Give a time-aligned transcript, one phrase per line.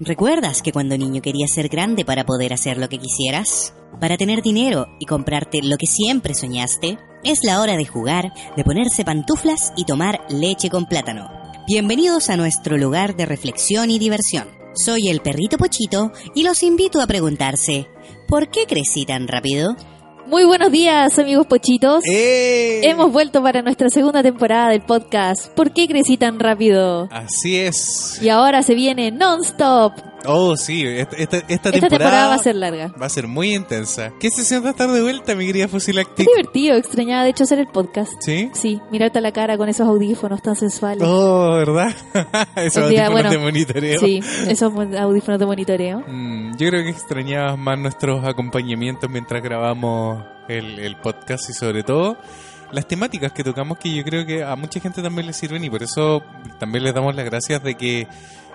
[0.00, 3.74] ¿Recuerdas que cuando niño querías ser grande para poder hacer lo que quisieras?
[4.00, 6.98] Para tener dinero y comprarte lo que siempre soñaste?
[7.22, 11.28] Es la hora de jugar, de ponerse pantuflas y tomar leche con plátano.
[11.68, 14.48] Bienvenidos a nuestro lugar de reflexión y diversión.
[14.74, 17.86] Soy el perrito Pochito y los invito a preguntarse,
[18.26, 19.76] ¿por qué crecí tan rápido?
[20.26, 22.04] Muy buenos días, amigos pochitos.
[22.06, 22.80] ¡Eh!
[22.84, 25.48] Hemos vuelto para nuestra segunda temporada del podcast.
[25.54, 27.08] ¿Por qué crecí tan rápido?
[27.10, 28.20] Así es.
[28.22, 29.92] Y ahora se viene non-stop.
[30.26, 32.92] Oh, sí, esta, esta, esta Esta temporada, temporada va a ser larga.
[33.00, 34.12] va a ser muy intensa.
[34.20, 36.26] ¿Qué se siente estar de vuelta, mi querida Es Fusilactic?
[36.26, 38.12] divertido, extrañaba de hecho hacer el podcast.
[38.20, 38.50] ¿Sí?
[38.54, 41.02] Sí, mirarte a la cara con esos audífonos tan sensuales.
[41.06, 41.94] Oh, ¿verdad?
[42.56, 44.00] Esos día, audífonos bueno, de monitoreo.
[44.00, 46.00] Sí, esos audífonos de monitoreo.
[46.06, 51.82] Mm, yo creo que extrañabas más nuestros acompañamientos mientras grabamos el, el podcast y sobre
[51.82, 52.16] todo
[52.72, 55.68] las temáticas que tocamos que yo creo que a mucha gente también les sirven y
[55.68, 56.22] por eso
[56.58, 58.06] también les damos las gracias de que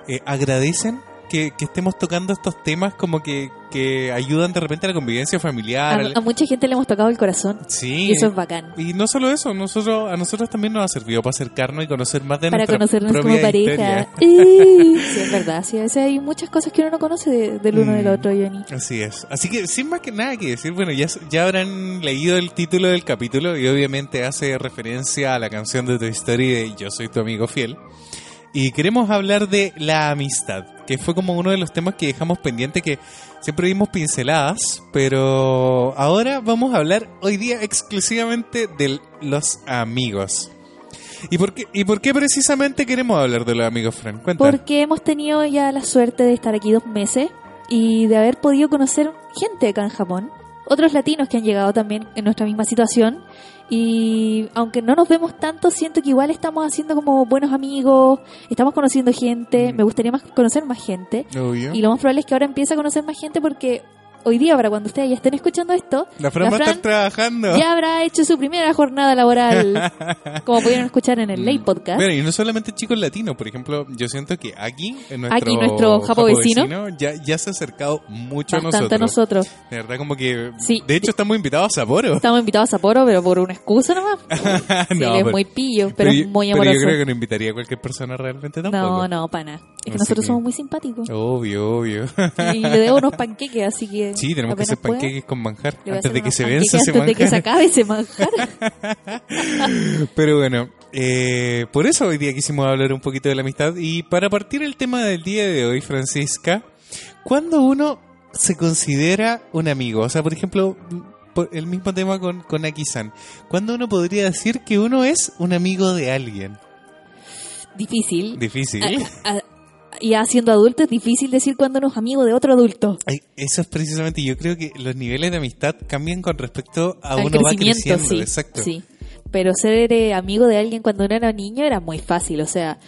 [0.08, 4.90] eh, agradecen que, que estemos tocando estos temas como que, que ayudan de repente a
[4.90, 6.00] la convivencia familiar.
[6.00, 7.60] al- A, mucha gente le hemos tocado el corazón.
[7.68, 8.08] sí.
[8.08, 8.74] Y eso es bacán.
[8.78, 12.24] Y no solo eso, nosotros a nosotros también nos ha servido para acercarnos y conocer
[12.24, 13.72] más de Para nuestra conocernos como pareja.
[13.72, 14.08] historia.
[14.20, 15.64] Sí, es verdad.
[15.64, 17.96] Sí, a veces hay muchas cosas que uno no conoce de- del uno Mm.
[17.96, 18.64] del otro, Johnny.
[18.72, 19.26] Así es.
[19.30, 22.88] Así que sin más que nada que decir, bueno, ya, ya habrán leído el título
[22.90, 27.08] del capítulo y obviamente hace referencia a la canción de Toy Story de Yo soy
[27.10, 27.78] tu amigo fiel.
[28.60, 32.40] Y queremos hablar de la amistad, que fue como uno de los temas que dejamos
[32.40, 32.98] pendiente que
[33.40, 40.50] siempre dimos pinceladas, pero ahora vamos a hablar hoy día exclusivamente de los amigos.
[41.30, 44.24] ¿Y por qué, y por qué precisamente queremos hablar de los amigos, Fran?
[44.24, 44.44] Cuenta.
[44.44, 47.30] Porque hemos tenido ya la suerte de estar aquí dos meses
[47.70, 50.32] y de haber podido conocer gente acá en Japón.
[50.70, 53.20] Otros latinos que han llegado también en nuestra misma situación.
[53.70, 58.74] Y aunque no nos vemos tanto, siento que igual estamos haciendo como buenos amigos, estamos
[58.74, 59.76] conociendo gente, Mm.
[59.76, 61.26] me gustaría más conocer más gente.
[61.38, 61.74] Obvio.
[61.74, 63.84] Y lo más probable es que ahora empiece a conocer más gente porque
[64.28, 66.74] hoy día, para cuando ustedes ya estén escuchando esto, La Fran la va a estar
[66.76, 67.58] Fran trabajando.
[67.58, 69.92] ya habrá hecho su primera jornada laboral,
[70.46, 71.98] como pudieron escuchar en el Ley Podcast.
[71.98, 75.56] Bueno, y no solamente chicos latinos, por ejemplo, yo siento que aquí, en nuestro, Aquí,
[75.58, 79.46] nuestro japo vecino, ya, ya se ha acercado mucho a Bastante a nosotros.
[79.48, 79.70] nosotros.
[79.72, 80.52] De verdad, como que.
[80.60, 80.82] Sí.
[80.86, 82.14] De hecho, estamos invitados a Sapporo.
[82.16, 84.20] Estamos invitados a Sapporo, pero por una excusa nomás.
[84.90, 86.80] Sí, No, es pero- muy pillo, pero, yo- es muy pero amoroso.
[86.80, 88.84] yo creo que no invitaría a cualquier persona realmente tampoco.
[88.84, 89.56] no, no, pana.
[89.56, 91.10] Es que Así nosotros que- somos muy simpáticos.
[91.10, 92.06] Obvio, obvio.
[92.54, 94.14] Y le debo unos panqueques, así que.
[94.18, 97.06] Sí, tenemos que hacer pueda, panqueques con manjar antes de que se venza ese Antes
[97.06, 98.30] de que se acabe ese manjar.
[100.16, 103.74] Pero bueno, eh, por eso hoy día quisimos hablar un poquito de la amistad.
[103.78, 106.64] Y para partir el tema del día de hoy, Francisca,
[107.24, 108.00] ¿cuándo uno
[108.34, 110.02] se considera un amigo?
[110.02, 110.78] O sea, por ejemplo,
[111.34, 113.14] por el mismo tema con, con Aki-san.
[113.50, 116.58] ¿Cuándo uno podría decir que uno es un amigo de alguien?
[117.78, 118.40] Difícil.
[118.40, 118.84] Difícil.
[119.24, 119.42] A- a-
[120.02, 122.98] ya siendo adulto es difícil decir cuando uno es amigo de otro adulto.
[123.06, 127.14] Ay, Eso es precisamente, yo creo que los niveles de amistad cambian con respecto a
[127.16, 128.04] Al uno va creciendo.
[128.04, 128.20] sí.
[128.20, 128.62] Exacto.
[128.62, 128.84] Sí.
[129.32, 132.42] Pero ser eh, amigo de alguien cuando uno era niño era muy fácil.
[132.42, 132.80] O sea,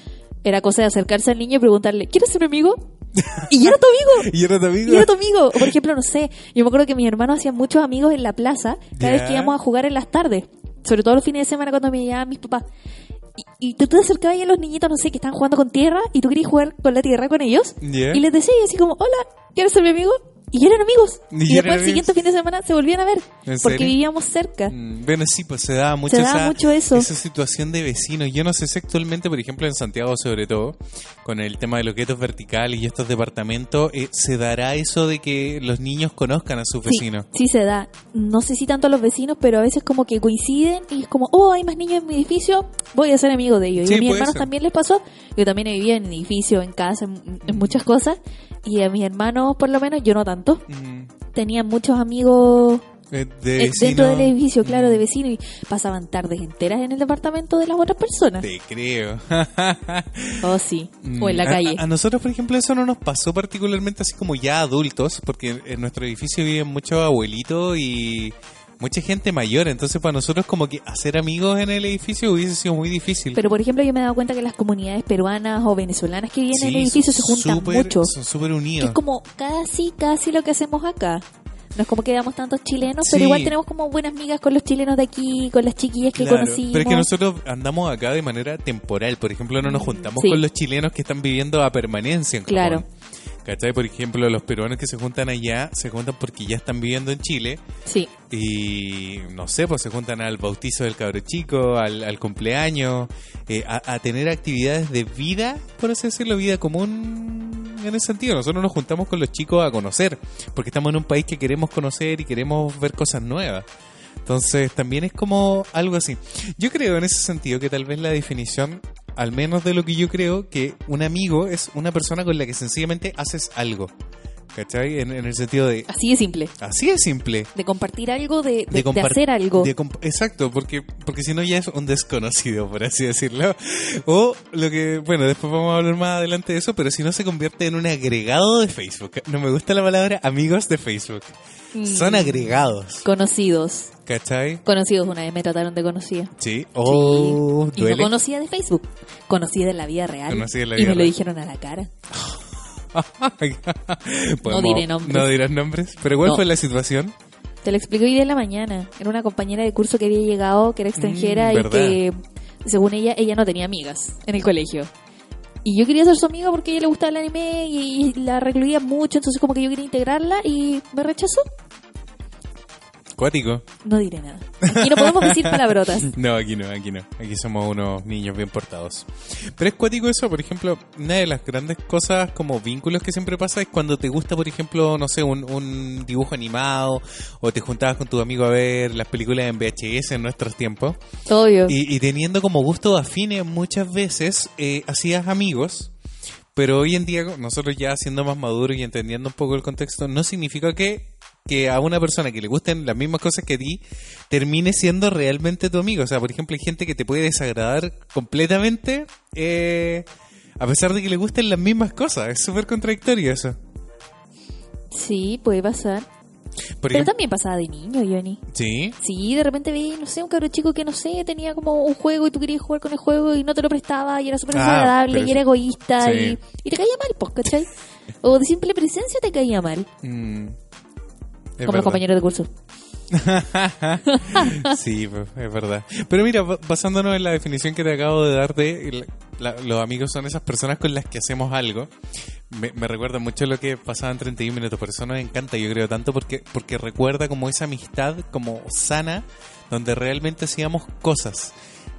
[0.43, 2.75] era cosa de acercarse al niño y preguntarle, ¿quieres ser mi amigo?
[3.49, 4.29] Y yo era tu amigo.
[4.33, 4.93] ¿Y era tu amigo?
[4.93, 5.47] Y era tu amigo.
[5.47, 8.23] O, por ejemplo, no sé, yo me acuerdo que mis hermanos hacían muchos amigos en
[8.23, 10.45] la plaza cada vez que íbamos a jugar en las tardes.
[10.83, 12.63] Sobre todo los fines de semana cuando me llevaban mis papás.
[13.59, 16.01] Y, y tú te acercabas a los niñitos, no sé, que estaban jugando con tierra
[16.13, 17.75] y tú querías jugar con la tierra con ellos.
[17.81, 20.11] Y les decías así como, hola, ¿quieres ser mi amigo?
[20.51, 21.19] Y eran amigos.
[21.31, 23.17] Y Y, eran después el siguiente fin de semana se volvían a ver.
[23.45, 23.87] ¿En Porque serio?
[23.87, 24.69] vivíamos cerca.
[24.69, 26.95] Mm, Bueno, sí, pues se da mucho, Se da esa, mucho eso.
[26.97, 28.29] esa situación de vecinos.
[28.33, 30.75] Yo no sé si actualmente, por ejemplo, en Santiago sobre todo,
[31.23, 35.19] con el tema de los guetos verticales y estos departamentos, eh, se dará eso de
[35.19, 37.25] que los niños conozcan a sus Sí, vecinos.
[37.33, 37.89] sí se da.
[38.13, 41.07] No sé si tanto a los vecinos, pero a veces como que coinciden y es
[41.07, 43.87] como, oh, hay más niños en mi edificio, voy a ser amigo de ellos.
[43.87, 44.39] Sí, y a mis hermanos ser.
[44.41, 45.01] también les pasó.
[45.37, 48.17] Yo también vivido en edificio, en casa, en, en muchas cosas.
[48.65, 50.61] Y a mis hermanos, por lo menos, yo no tanto.
[50.67, 51.03] Mm,
[51.33, 52.81] Tenían muchos amigos
[53.11, 55.31] eh, de eh, dentro del edificio, claro, mm, de vecinos.
[55.31, 58.41] Y pasaban tardes enteras en el departamento de las otras personas.
[58.41, 59.17] Te creo.
[60.43, 60.89] Oh, sí.
[61.21, 61.75] O en la Mm, calle.
[61.77, 65.61] A, a nosotros, por ejemplo, eso no nos pasó particularmente así como ya adultos, porque
[65.65, 68.33] en nuestro edificio viven muchos abuelitos y
[68.79, 72.75] mucha gente mayor, entonces para nosotros como que hacer amigos en el edificio hubiese sido
[72.75, 73.33] muy difícil.
[73.33, 76.41] Pero, por ejemplo, yo me he dado cuenta que las comunidades peruanas o venezolanas que
[76.41, 78.01] viven en Sí, el edificio se juntan mucho.
[78.05, 78.89] Son súper unidos.
[78.89, 81.19] es como casi, casi lo que hacemos acá.
[81.77, 83.11] No es como que veamos tantos chilenos, Sí.
[83.13, 86.23] pero igual tenemos como buenas migas con los chilenos de aquí, con las chiquillas que
[86.23, 86.71] Claro, conocimos.
[86.73, 89.17] Pero es que nosotros andamos acá de manera temporal.
[89.17, 90.29] Por ejemplo, no nos juntamos Sí.
[90.29, 92.85] con los chilenos que están viviendo a permanencia en Japón.
[93.45, 93.73] ¿Cachai?
[93.73, 97.19] Por ejemplo, los peruanos que se juntan allá se juntan porque ya están viviendo en
[97.19, 102.19] Chile Sí, y no sé, pues se juntan al bautizo del cabro chico, al, al
[102.19, 103.07] cumpleaños,
[103.47, 108.35] eh, a, a tener actividades de vida, por así decirlo, vida común en ese sentido.
[108.35, 110.17] Nosotros nos juntamos con los chicos a conocer,
[110.53, 113.65] porque estamos en un país que queremos conocer y queremos ver cosas nuevas.
[114.17, 116.15] Entonces también es como algo así.
[116.57, 118.79] Yo creo en ese sentido que tal vez la definición,
[119.19, 122.45] al menos de lo que yo creo, que un amigo es una persona con la
[122.45, 123.87] que sencillamente haces algo.
[124.55, 124.99] ¿Cachai?
[124.99, 125.85] En, en el sentido de...
[125.87, 126.49] Así de simple.
[126.59, 127.45] Así es simple.
[127.55, 129.63] De compartir algo, de, de, de, de hacer algo.
[129.63, 133.55] de exacto, porque, porque si no ya es un desconocido, por así decirlo.
[134.05, 137.11] O lo que, bueno, después vamos a hablar más adelante de eso, pero si no
[137.11, 139.11] se convierte en un agregado de Facebook.
[139.27, 141.21] No me gusta la palabra amigos de Facebook.
[141.73, 141.85] Mm.
[141.85, 143.89] Son agregados, Conocidos.
[144.03, 144.57] ¿cachai?
[144.63, 146.27] Conocidos, una vez me trataron de conocida.
[146.39, 146.65] Sí.
[146.73, 147.81] Oh, Sí.
[147.81, 148.81] Y no conocida de Facebook.
[149.27, 150.31] Conocida en la vida real.
[150.31, 151.87] Conocida en la y vida me lo dijeron a la cara.
[154.43, 155.15] Podemos- diré nombres.
[155.15, 155.95] No dirás nombres.
[156.01, 156.35] Pero ¿cuál No.
[156.35, 157.13] fue la situación?
[157.63, 158.89] Te lo expliqué hoy día en la mañana.
[158.99, 162.13] Era una compañera de curso que había llegado, que era extranjera Mm, y que,
[162.65, 164.83] según ella, ella no tenía amigas en el colegio.
[165.63, 168.13] Y yo quería ser su amiga porque a ella le gustaba el anime y, y
[168.13, 171.41] la recluía mucho, entonces como que yo quería integrarla y me rechazó.
[173.19, 173.61] Cuático.
[173.83, 174.39] No diré nada.
[174.61, 176.01] Aquí no podemos decir palabrotas.
[176.15, 177.01] No, aquí no, aquí no.
[177.19, 179.05] Aquí somos unos niños bien portados.
[179.57, 183.37] Pero es cuático eso, por ejemplo, una de las grandes cosas como vínculos que siempre
[183.37, 187.01] pasa es cuando te gusta, por ejemplo, no sé, un, un dibujo animado
[187.41, 190.95] o te juntabas con tu amigo a ver las películas en VHS en nuestros tiempos.
[191.29, 191.65] Obvio.
[191.67, 195.91] Y, y teniendo como gustos afines muchas veces, eh, hacías amigos.
[196.59, 200.07] Pero hoy en día, nosotros ya siendo más maduros y entendiendo un poco el contexto,
[200.09, 201.08] no significa que,
[201.49, 203.81] que a una persona que le gusten las mismas cosas que a ti
[204.29, 206.03] termine siendo realmente tu amigo.
[206.03, 209.05] O sea, por ejemplo, hay gente que te puede desagradar completamente
[209.35, 210.05] eh,
[210.59, 212.29] a pesar de que le gusten las mismas cosas.
[212.29, 213.55] Es súper contradictorio eso.
[214.91, 216.03] Sí, puede pasar.
[216.81, 218.37] Por Pero ejemplo, también pasaba de niño, Johnny.
[218.53, 218.91] sí.
[219.05, 221.93] Sí, de repente vi, no sé, un cabro chico que no sé, tenía como un
[221.93, 224.37] juego y tú querías jugar con el juego y no te lo prestaba y era
[224.37, 226.11] súper Ah, desagradable y era egoísta Sí.
[226.11, 227.65] y, y te caía mal, pues, ¿cachai?
[228.21, 230.47] O de simple presencia te caía mal, Mm,
[231.59, 231.77] es como verdad.
[231.77, 232.47] los compañeros de curso.
[234.77, 235.83] sí, es verdad.
[236.07, 239.05] Pero mira, ba- basándonos en la definición que te acabo de dar de
[239.39, 241.87] la- los amigos son esas personas con las que hacemos algo,
[242.49, 244.79] me, me recuerda mucho lo que pasaba en 31 minutos.
[244.79, 249.23] Por eso nos encanta, yo creo, tanto porque, porque recuerda como esa amistad como sana,
[249.69, 251.53] donde realmente hacíamos cosas.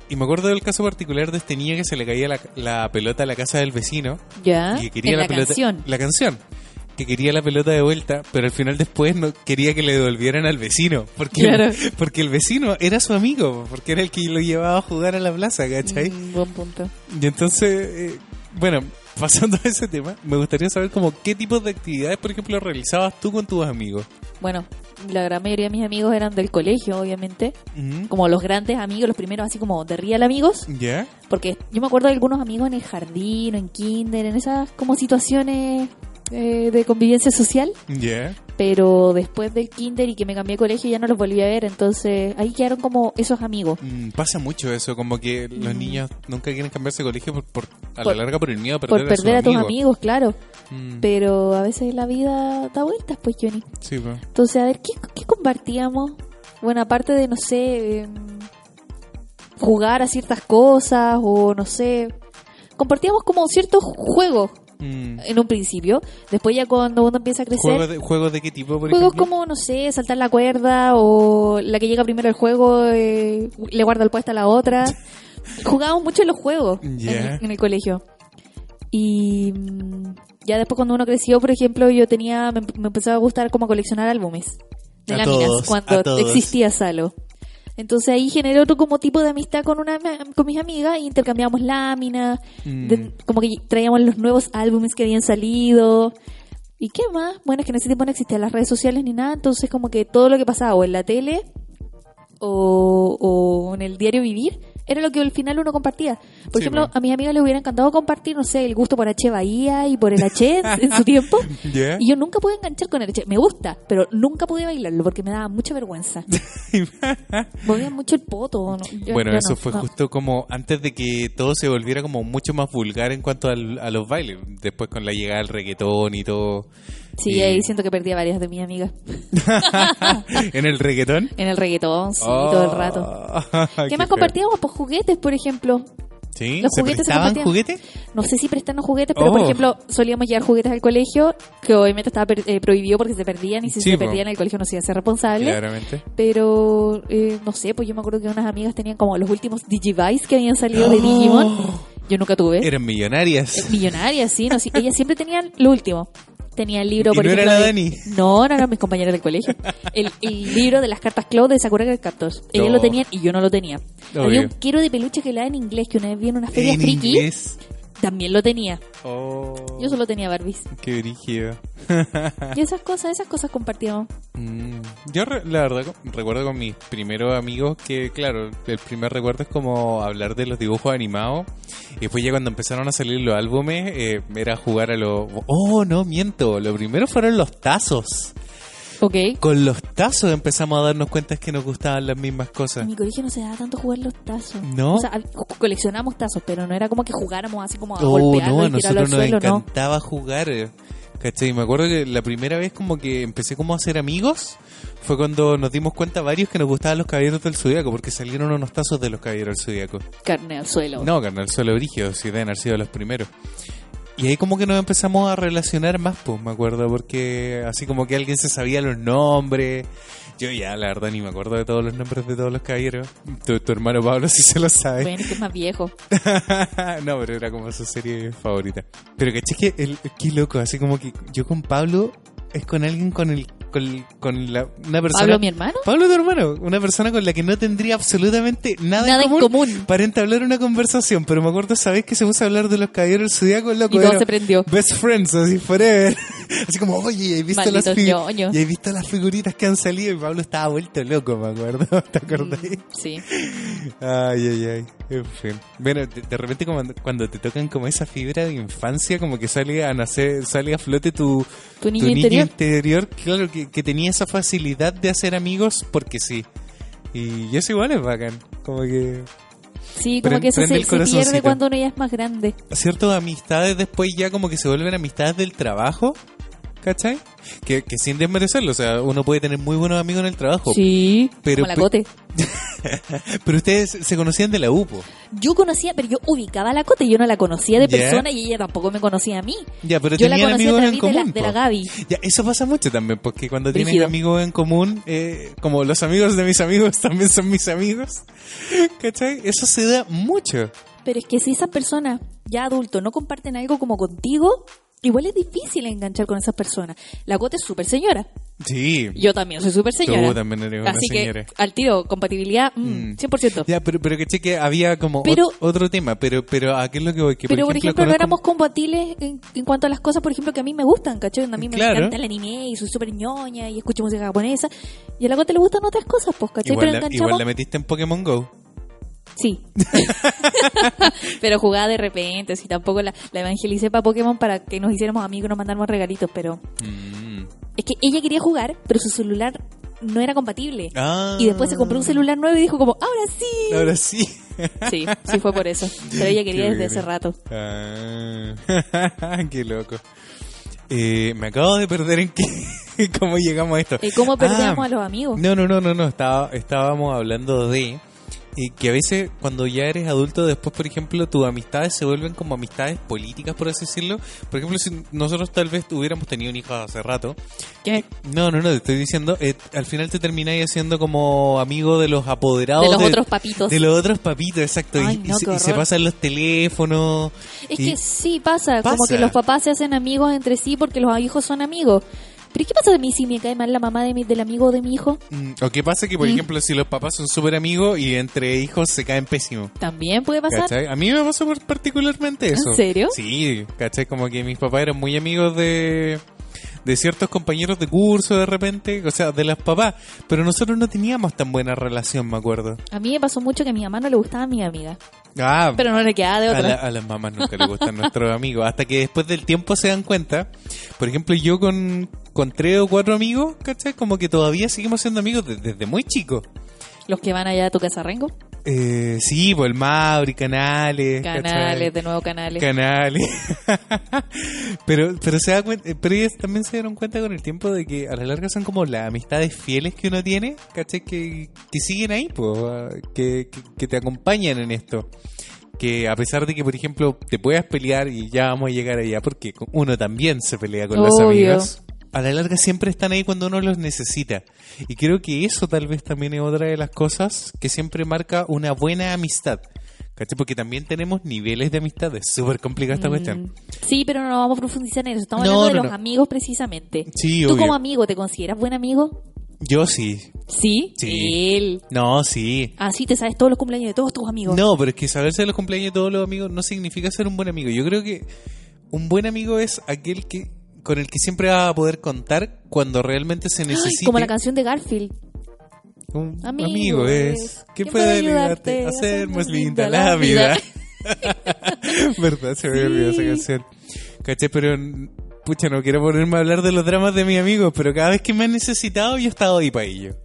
[0.09, 2.91] Y me acuerdo del caso particular de este niño que se le caía la, la
[2.91, 5.83] pelota a la casa del vecino Ya, y que quería en la, la pelota, canción.
[5.87, 6.39] la canción
[7.00, 10.44] que quería la pelota de vuelta pero al final después no quería que le devolvieran
[10.47, 11.73] al vecino porque Claro.
[11.99, 15.20] porque el vecino era su amigo porque era el que lo llevaba a jugar a
[15.20, 16.11] la plaza ¿cachai?
[16.11, 16.88] Mm, buen punto.
[17.20, 18.19] y entonces eh,
[18.58, 18.81] bueno
[19.19, 23.19] pasando a ese tema me gustaría saber como qué tipos de actividades por ejemplo realizabas
[23.20, 24.06] tú con tus amigos
[24.41, 24.64] Bueno,
[25.12, 27.52] la gran mayoría de mis amigos eran del colegio, obviamente.
[28.08, 30.67] Como los grandes amigos, los primeros así como de real amigos.
[30.79, 31.06] ¿ya?
[31.29, 34.70] Porque yo me acuerdo de algunos amigos en el jardín o en kinder, en esas
[34.73, 35.88] como situaciones
[36.31, 37.73] eh, de convivencia social.
[38.56, 41.47] Pero después del kinder y que me cambié de colegio ya no los volví a
[41.47, 41.65] ver.
[41.65, 43.79] Entonces ahí quedaron como esos amigos.
[43.81, 45.79] Mm, pasa mucho eso como que los Mm.
[45.79, 48.77] niños nunca quieren cambiarse de colegio por, por- a Por- la larga por el miedo
[48.77, 49.65] a perder, Por perder a, tus amigos.
[49.67, 50.35] amigos, claro.
[50.71, 53.62] Mm, Pero a veces la vida da vueltas, pues, Johnny.
[53.81, 54.23] sí, pues.
[54.23, 56.12] Entonces, a ver, ¿qué, qué compartíamos?
[56.61, 58.15] Bueno, aparte de, no sé, em,
[59.59, 62.09] jugar a ciertas cosas o, no sé,
[62.76, 64.50] compartíamos como ciertos juegos
[64.81, 65.21] Mm.
[65.25, 66.00] en un principio.
[66.31, 68.99] Después ya cuando uno empieza a crecer, ¿Juegos de, ¿Juegos de qué tipo, por juegos
[69.14, 69.19] ejemplo?
[69.25, 73.85] como, no sé, saltar la cuerda o la que llega primero al juego eh, le
[73.85, 74.85] guarda el puesto a la otra.
[75.64, 78.02] Jugábamos mucho en los juegos en- el colegio.
[78.90, 80.14] Y mm,
[80.47, 83.66] ya después cuando uno creció, por ejemplo, yo tenía, me, me empezó a gustar como
[83.66, 84.59] coleccionar álbumes
[85.07, 87.14] de A láminas todos, cuando existía Salo.
[87.77, 89.99] Entonces ahí generé otro como tipo de amistad con una
[90.35, 92.89] con mis amigas y intercambiábamos láminas, Mm.
[92.89, 96.12] de- como que traíamos los nuevos álbumes que habían salido.
[96.79, 97.37] ¿Y qué más?
[97.45, 99.89] Bueno, es que en ese tiempo no existían las redes sociales ni nada, entonces como
[99.91, 101.43] que todo lo que pasaba o en la tele
[102.41, 104.59] o, o en el diario vivir
[104.90, 106.16] era lo que al final uno compartía.
[106.44, 109.09] Por Sí, ejemplo, a mis amigas les hubiera encantado compartir, no sé, el gusto por
[109.09, 111.38] H Bahía y por el H en su tiempo.
[111.64, 113.25] Y yo nunca pude enganchar con el H.
[113.26, 116.25] Me gusta, pero nunca pude bailarlo porque me daba mucha vergüenza.
[117.66, 118.76] Movía mucho el poto.
[118.76, 119.80] no, yo- bueno, yo eso no, fue no.
[119.80, 123.78] justo como antes de que todo se volviera como mucho más vulgar en cuanto al-
[123.78, 124.38] a los bailes.
[124.61, 126.66] Después con la llegada del reggaetón y todo.
[127.19, 128.93] Sí, Y- ahí siento que perdí a varias de mis amigas.
[130.52, 131.31] en el reggaetón.
[131.37, 133.00] En el reggaetón, sí, todo el rato.
[133.52, 134.09] Oh, ¿Qué, más feo.
[134.09, 134.59] compartíamos?
[134.61, 135.85] Pues juguetes, por ejemplo.
[136.35, 136.62] ¿Sí?
[136.62, 137.81] Los ¿Se juguetes se prestaban juguetes?
[138.14, 139.45] No sé si prestarnos juguetes, pero por Oh.
[139.45, 143.71] ejemplo, solíamos llevar juguetes al colegio, que obviamente estaba eh, prohibido porque se perdían y
[143.71, 144.05] si Sí, se po.
[144.07, 145.47] perdían el colegio no se iba a ser responsable.
[145.50, 146.02] Claramente.
[146.17, 149.62] Pero, eh, no sé, pues yo me acuerdo que unas amigas tenían como los últimos
[149.69, 151.59] Digivice que habían salido de Digimon.
[152.09, 152.67] Yo nunca tuve.
[152.67, 153.69] Eran millonarias.
[153.71, 154.71] Millonarias, sí, no, sí.
[154.75, 156.11] Ellas siempre tenían lo último.
[156.54, 157.52] Tenía el libro, ¿Y por no era ejemplo.
[157.61, 157.97] la de- Dani?
[158.16, 159.54] No, no eran mis compañeras del colegio.
[159.95, 162.42] El, el libro de las cartas Cloud de Sakura Card Captors.
[162.52, 162.73] Ellas No.
[162.75, 163.76] lo tenían y yo no lo tenía.
[164.12, 164.23] Obvio.
[164.25, 166.49] Había un quiero de peluche que la en inglés, que una vez vi en una
[166.49, 167.09] feria En friki.
[167.16, 167.57] inglés.
[168.00, 168.80] También lo tenía.
[169.04, 170.62] Oh, Yo solo tenía Barbies.
[170.80, 171.57] Qué brígido.
[172.57, 174.07] Y esas cosas, esas cosas compartíamos.
[174.35, 174.80] Mm,
[175.12, 179.42] Yo re- la verdad co- recuerdo con mis primeros amigos que, claro, el primer recuerdo
[179.42, 181.47] es como hablar de los dibujos animados
[181.97, 185.30] y después ya cuando empezaron a salir los álbumes eh, era jugar a los...
[185.47, 188.33] Oh, no, miento, lo primero fueron los tazos.
[189.00, 189.14] Ok.
[189.40, 192.87] Con los tazos empezamos a darnos cuenta que nos gustaban las mismas En cosas.
[192.87, 194.62] mi colegio no se daba tanto jugar los tazos.
[194.62, 194.97] ¿No?
[194.97, 198.00] O sea, al- co- coleccionamos tazos, pero no era como que jugáramos así como a
[198.02, 199.57] Oh, golpearlo no, a al nosotros nos suelo, no.
[199.57, 200.49] encantaba jugar.
[200.50, 200.71] eh,
[201.19, 201.52] ¿Cachai?
[201.52, 204.57] Me acuerdo que la primera vez como que empecé como a ser amigos
[205.02, 208.50] fue cuando nos dimos cuenta varios que nos gustaban los caballeros del Zodíaco porque salieron
[208.52, 209.99] unos tazos de los caballeros del Zodíaco.
[210.25, 211.04] Carne al suelo.
[211.04, 213.28] No, carnal, solo brígido, si deben haber sido los primeros.
[214.17, 218.07] Y ahí como que nos empezamos a relacionar más, pues, me acuerdo, porque así como
[218.07, 219.87] que alguien se sabía los nombres.
[220.38, 223.09] Yo ya, la verdad, ni me acuerdo de todos los nombres de todos los caballeros.
[223.45, 225.02] Tu, tu hermano Pablo sí se lo sabe.
[225.02, 225.90] Bueno, que es más viejo.
[227.05, 228.85] no, pero era como su serie favorita.
[229.17, 232.12] Pero caché que, el, qué loco, así como que yo con Pablo
[232.52, 235.23] es con alguien con el con, con la, una persona...
[235.26, 235.75] ¿Pablo, mi hermano?
[235.85, 239.38] Pablo, tu hermano, una persona con la que no tendría absolutamente nada, Nada en en
[239.38, 239.85] común, común.
[239.87, 241.25] para entablar una conversación.
[241.25, 243.73] Pero me acuerdo, ¿sabes que se puso a hablar de los caballeros del Zodíaco?
[243.73, 244.64] Loco, Y todo se prendió.
[244.71, 246.16] Best friends, así forever.
[246.69, 248.54] Así como, oye, ¿y visto, las Malditos fi- ñoños.
[248.54, 250.12] y he visto las figuritas que han salido?
[250.14, 251.87] Y Pablo estaba vuelto loco, me acuerdo.
[252.11, 252.61] ¿Te acordás?
[252.92, 253.19] Sí.
[254.00, 254.87] Ay, ay, ay.
[255.11, 255.52] En fin.
[255.78, 259.49] Bueno, de, de repente cuando, cuando te tocan como esa fibra de infancia, como que
[259.49, 261.45] sale a nacer, sale a flote tu,
[261.80, 262.42] Tu niño interior.
[262.49, 266.45] interior, claro, que, que tenía esa facilidad de hacer amigos porque sí.
[267.12, 268.38] Y eso igual es bacán.
[268.64, 269.23] Como que
[269.99, 272.54] Sí, como que eso se, el se pierde cuando uno ya es más grande.
[272.73, 276.14] ciertas amistades después ya como que se vuelven amistades del trabajo.
[276.82, 277.18] ¿Cachai?
[277.64, 280.72] Que, que sin desmerecerlo, o sea, uno puede tener muy buenos amigos en el trabajo.
[280.75, 282.06] Sí, pero como la Cote.
[283.44, 285.02] Pero ustedes se conocían de la UPO.
[285.32, 288.46] Yo conocía, pero yo ubicaba a la Cote, yo no la conocía de persona y
[288.46, 289.54] ella tampoco me conocía a mí.
[289.82, 291.32] Ya, pero yo la tenían amigos en de la, común.
[291.32, 291.52] de la.
[291.52, 291.90] Gaby.
[292.08, 296.37] Ya, eso pasa mucho también, porque cuando tienen amigos en común, eh, como los amigos
[296.37, 298.22] de mis amigos también son mis amigos,
[299.00, 299.40] ¿cachai?
[299.44, 300.70] Eso se da mucho.
[301.04, 304.64] Pero es que si esas personas, ya adultos, no comparten algo como contigo,
[305.02, 306.97] igual es difícil enganchar con esas personas.
[307.26, 308.26] La Cote es súper señora.
[308.66, 309.09] Sí.
[309.14, 310.28] Yo también soy súper señora.
[310.28, 311.45] Tú también eres una Así señora.
[311.47, 313.16] que, al tiro, compatibilidad, mm, Mm.
[313.16, 313.64] 100%.
[313.66, 316.99] Ya, pero, pero caché que había como Pero- ot- otro tema, pero, pero ¿a qué
[316.99, 317.37] es lo que voy?
[317.37, 320.33] Que, Pero, por ejemplo, no conozco- éramos compatibles en, en cuanto a las cosas, por
[320.33, 321.45] ejemplo, que a mí me gustan, ¿cachai?
[321.45, 321.97] A mí me Claro.
[321.99, 324.69] encanta el anime y soy súper ñoña y escucho música japonesa.
[325.19, 326.73] Y a la Cote le gustan otras cosas, pues, ¿cachai?
[326.73, 327.28] Igual Pero la, enganchamos.
[327.28, 328.50] igual la metiste en Pokémon Go.
[329.37, 329.60] Sí.
[331.40, 335.25] pero jugaba de repente, si tampoco la, la evangelicé para Pokémon para que nos hiciéramos
[335.25, 337.44] amigos y nos mandáramos regalitos, pero Mm.
[337.76, 339.62] es que ella quería jugar, pero su celular
[340.02, 340.88] no era compatible.
[340.96, 341.37] Ah.
[341.38, 343.75] Y después se compró un celular nuevo y dijo como, ahora sí.
[343.75, 344.26] Ahora sí.
[344.90, 345.88] Sí, sí fue por eso.
[346.10, 347.08] Pero ella quería Qué desde ese bueno.
[347.08, 347.34] rato.
[347.50, 348.54] Ah.
[349.50, 349.96] qué loco.
[350.88, 353.99] Eh, me acabo de perder en qué, cómo llegamos a esto.
[354.02, 355.38] Eh, ¿Cómo perdíamos Ah, a los amigos?
[355.40, 356.08] No, no, no, no, no.
[356.08, 357.99] Estaba, estábamos hablando de
[358.57, 362.35] eh, que a veces cuando ya eres adulto, después, por ejemplo, tus amistades se vuelven
[362.35, 364.19] como amistades políticas, por así decirlo.
[364.50, 367.37] Por ejemplo, si nosotros tal vez hubiéramos tenido un hijo hace rato.
[367.85, 368.04] ¿Qué?
[368.35, 372.09] No, no, no, te estoy diciendo, eh, al final te termináis haciendo como amigo de
[372.09, 372.85] los apoderados.
[372.88, 373.71] De los otros papitos.
[373.71, 375.00] De los otros papitos, exacto.
[375.00, 377.33] Y- Ay, y, no, se, y pasan los teléfonos.
[377.69, 381.00] Es y- que sí pasa, como que los papás se hacen amigos entre sí porque
[381.00, 382.02] los hijos son amigos.
[382.52, 384.71] Pero ¿qué pasa de mí si me cae mal la mamá de mi, del amigo
[384.73, 385.19] de mi hijo?
[385.30, 386.33] Mm, O qué pasa que, por Mm.
[386.33, 389.73] ejemplo, si los papás son súper amigos y entre hijos se caen pésimos.
[389.75, 390.62] También puede pasar.
[390.62, 390.87] ¿Cachai?
[390.87, 392.71] A mí me pasó particularmente eso.
[392.71, 393.09] ¿En serio?
[393.14, 394.07] Sí, ¿cachai?
[394.07, 396.19] Como que mis papás eran muy amigos de,
[396.85, 399.95] de ciertos compañeros de curso de repente, o sea, de las papás,
[400.28, 402.76] pero nosotros no teníamos tan buena relación, me acuerdo.
[402.90, 404.99] A mí me pasó mucho que a mi mamá no le gustaba a mi amiga.
[405.38, 406.69] Ah, Pero no le quedaba de a, otra.
[406.69, 409.88] la- a las mamás nunca les gustan nuestros amigos, hasta que después del tiempo se
[409.88, 410.49] dan cuenta.
[410.99, 412.09] Por ejemplo, yo con,
[412.40, 413.92] con tres o cuatro amigos, ¿cachai?
[413.92, 416.42] Como que todavía seguimos siendo amigos de- desde muy chicos.
[417.06, 418.28] Los que van allá a tu casa, Rengo.
[418.64, 421.23] Eh, sí, pues el Mauri, Canales.
[421.23, 421.42] ¿cachai?
[421.42, 422.62] Canales, de nuevo canales.
[422.62, 423.23] canales.
[424.87, 427.85] pero pero se da cuenta, pero ellos también se dieron cuenta con el tiempo de
[427.87, 431.00] que a la larga son como las amistades fieles que uno tiene, ¿cachai?
[431.00, 435.09] Que, que siguen ahí, po, que, que, que te acompañan en esto.
[435.78, 438.99] Que a pesar de que, por ejemplo, te puedas pelear y ya vamos a llegar
[438.99, 441.28] allá, porque uno también se pelea con los Obvio.
[441.30, 441.82] amigos,
[442.12, 444.43] a la larga siempre están ahí cuando uno los necesita.
[444.88, 448.45] Y creo que eso tal vez también es otra de las cosas que siempre marca
[448.49, 449.61] una buena amistad.
[450.14, 450.37] ¿Cachai?
[450.37, 452.14] Porque también tenemos niveles de amistad.
[452.17, 453.43] Es súper complicada esta cuestión.
[453.43, 453.52] Mm,
[453.87, 455.23] Sí, pero no vamos a profundizar en eso.
[455.23, 455.95] Estamos No, hablando de no, los no.
[455.97, 457.07] amigos precisamente.
[457.14, 457.59] Sí, ¿Tú obvio.
[457.62, 459.23] como amigo te consideras buen amigo?
[459.61, 460.19] Yo sí.
[460.49, 460.95] Sí.
[460.99, 461.55] Sí.
[461.55, 461.83] Él.
[461.90, 462.75] No, sí.
[462.79, 464.57] Ah, sí, te sabes todos los cumpleaños de todos tus amigos.
[464.57, 467.26] No, pero es que saberse de los cumpleaños de todos los amigos no significa ser
[467.26, 467.71] un buen amigo.
[467.71, 468.23] Yo creo que
[468.90, 470.50] un buen amigo es aquel que
[470.90, 474.04] con el que siempre va a poder contar cuando realmente se necesite.
[474.04, 475.12] como la canción de Garfield.
[476.12, 480.59] Un Amigo amigo es que quien puede ayudarte a hacer más linda la vida.
[482.18, 482.56] ¿Verdad?
[482.56, 483.64] Se me olvidó esa canción.
[484.25, 484.49] ¿Caché?
[484.49, 484.76] Pero,
[485.44, 488.20] pucha, no quiero ponerme a hablar de los dramas de mi amigo, pero cada vez
[488.20, 490.16] que me han necesitado, yo he estado ahí para ello.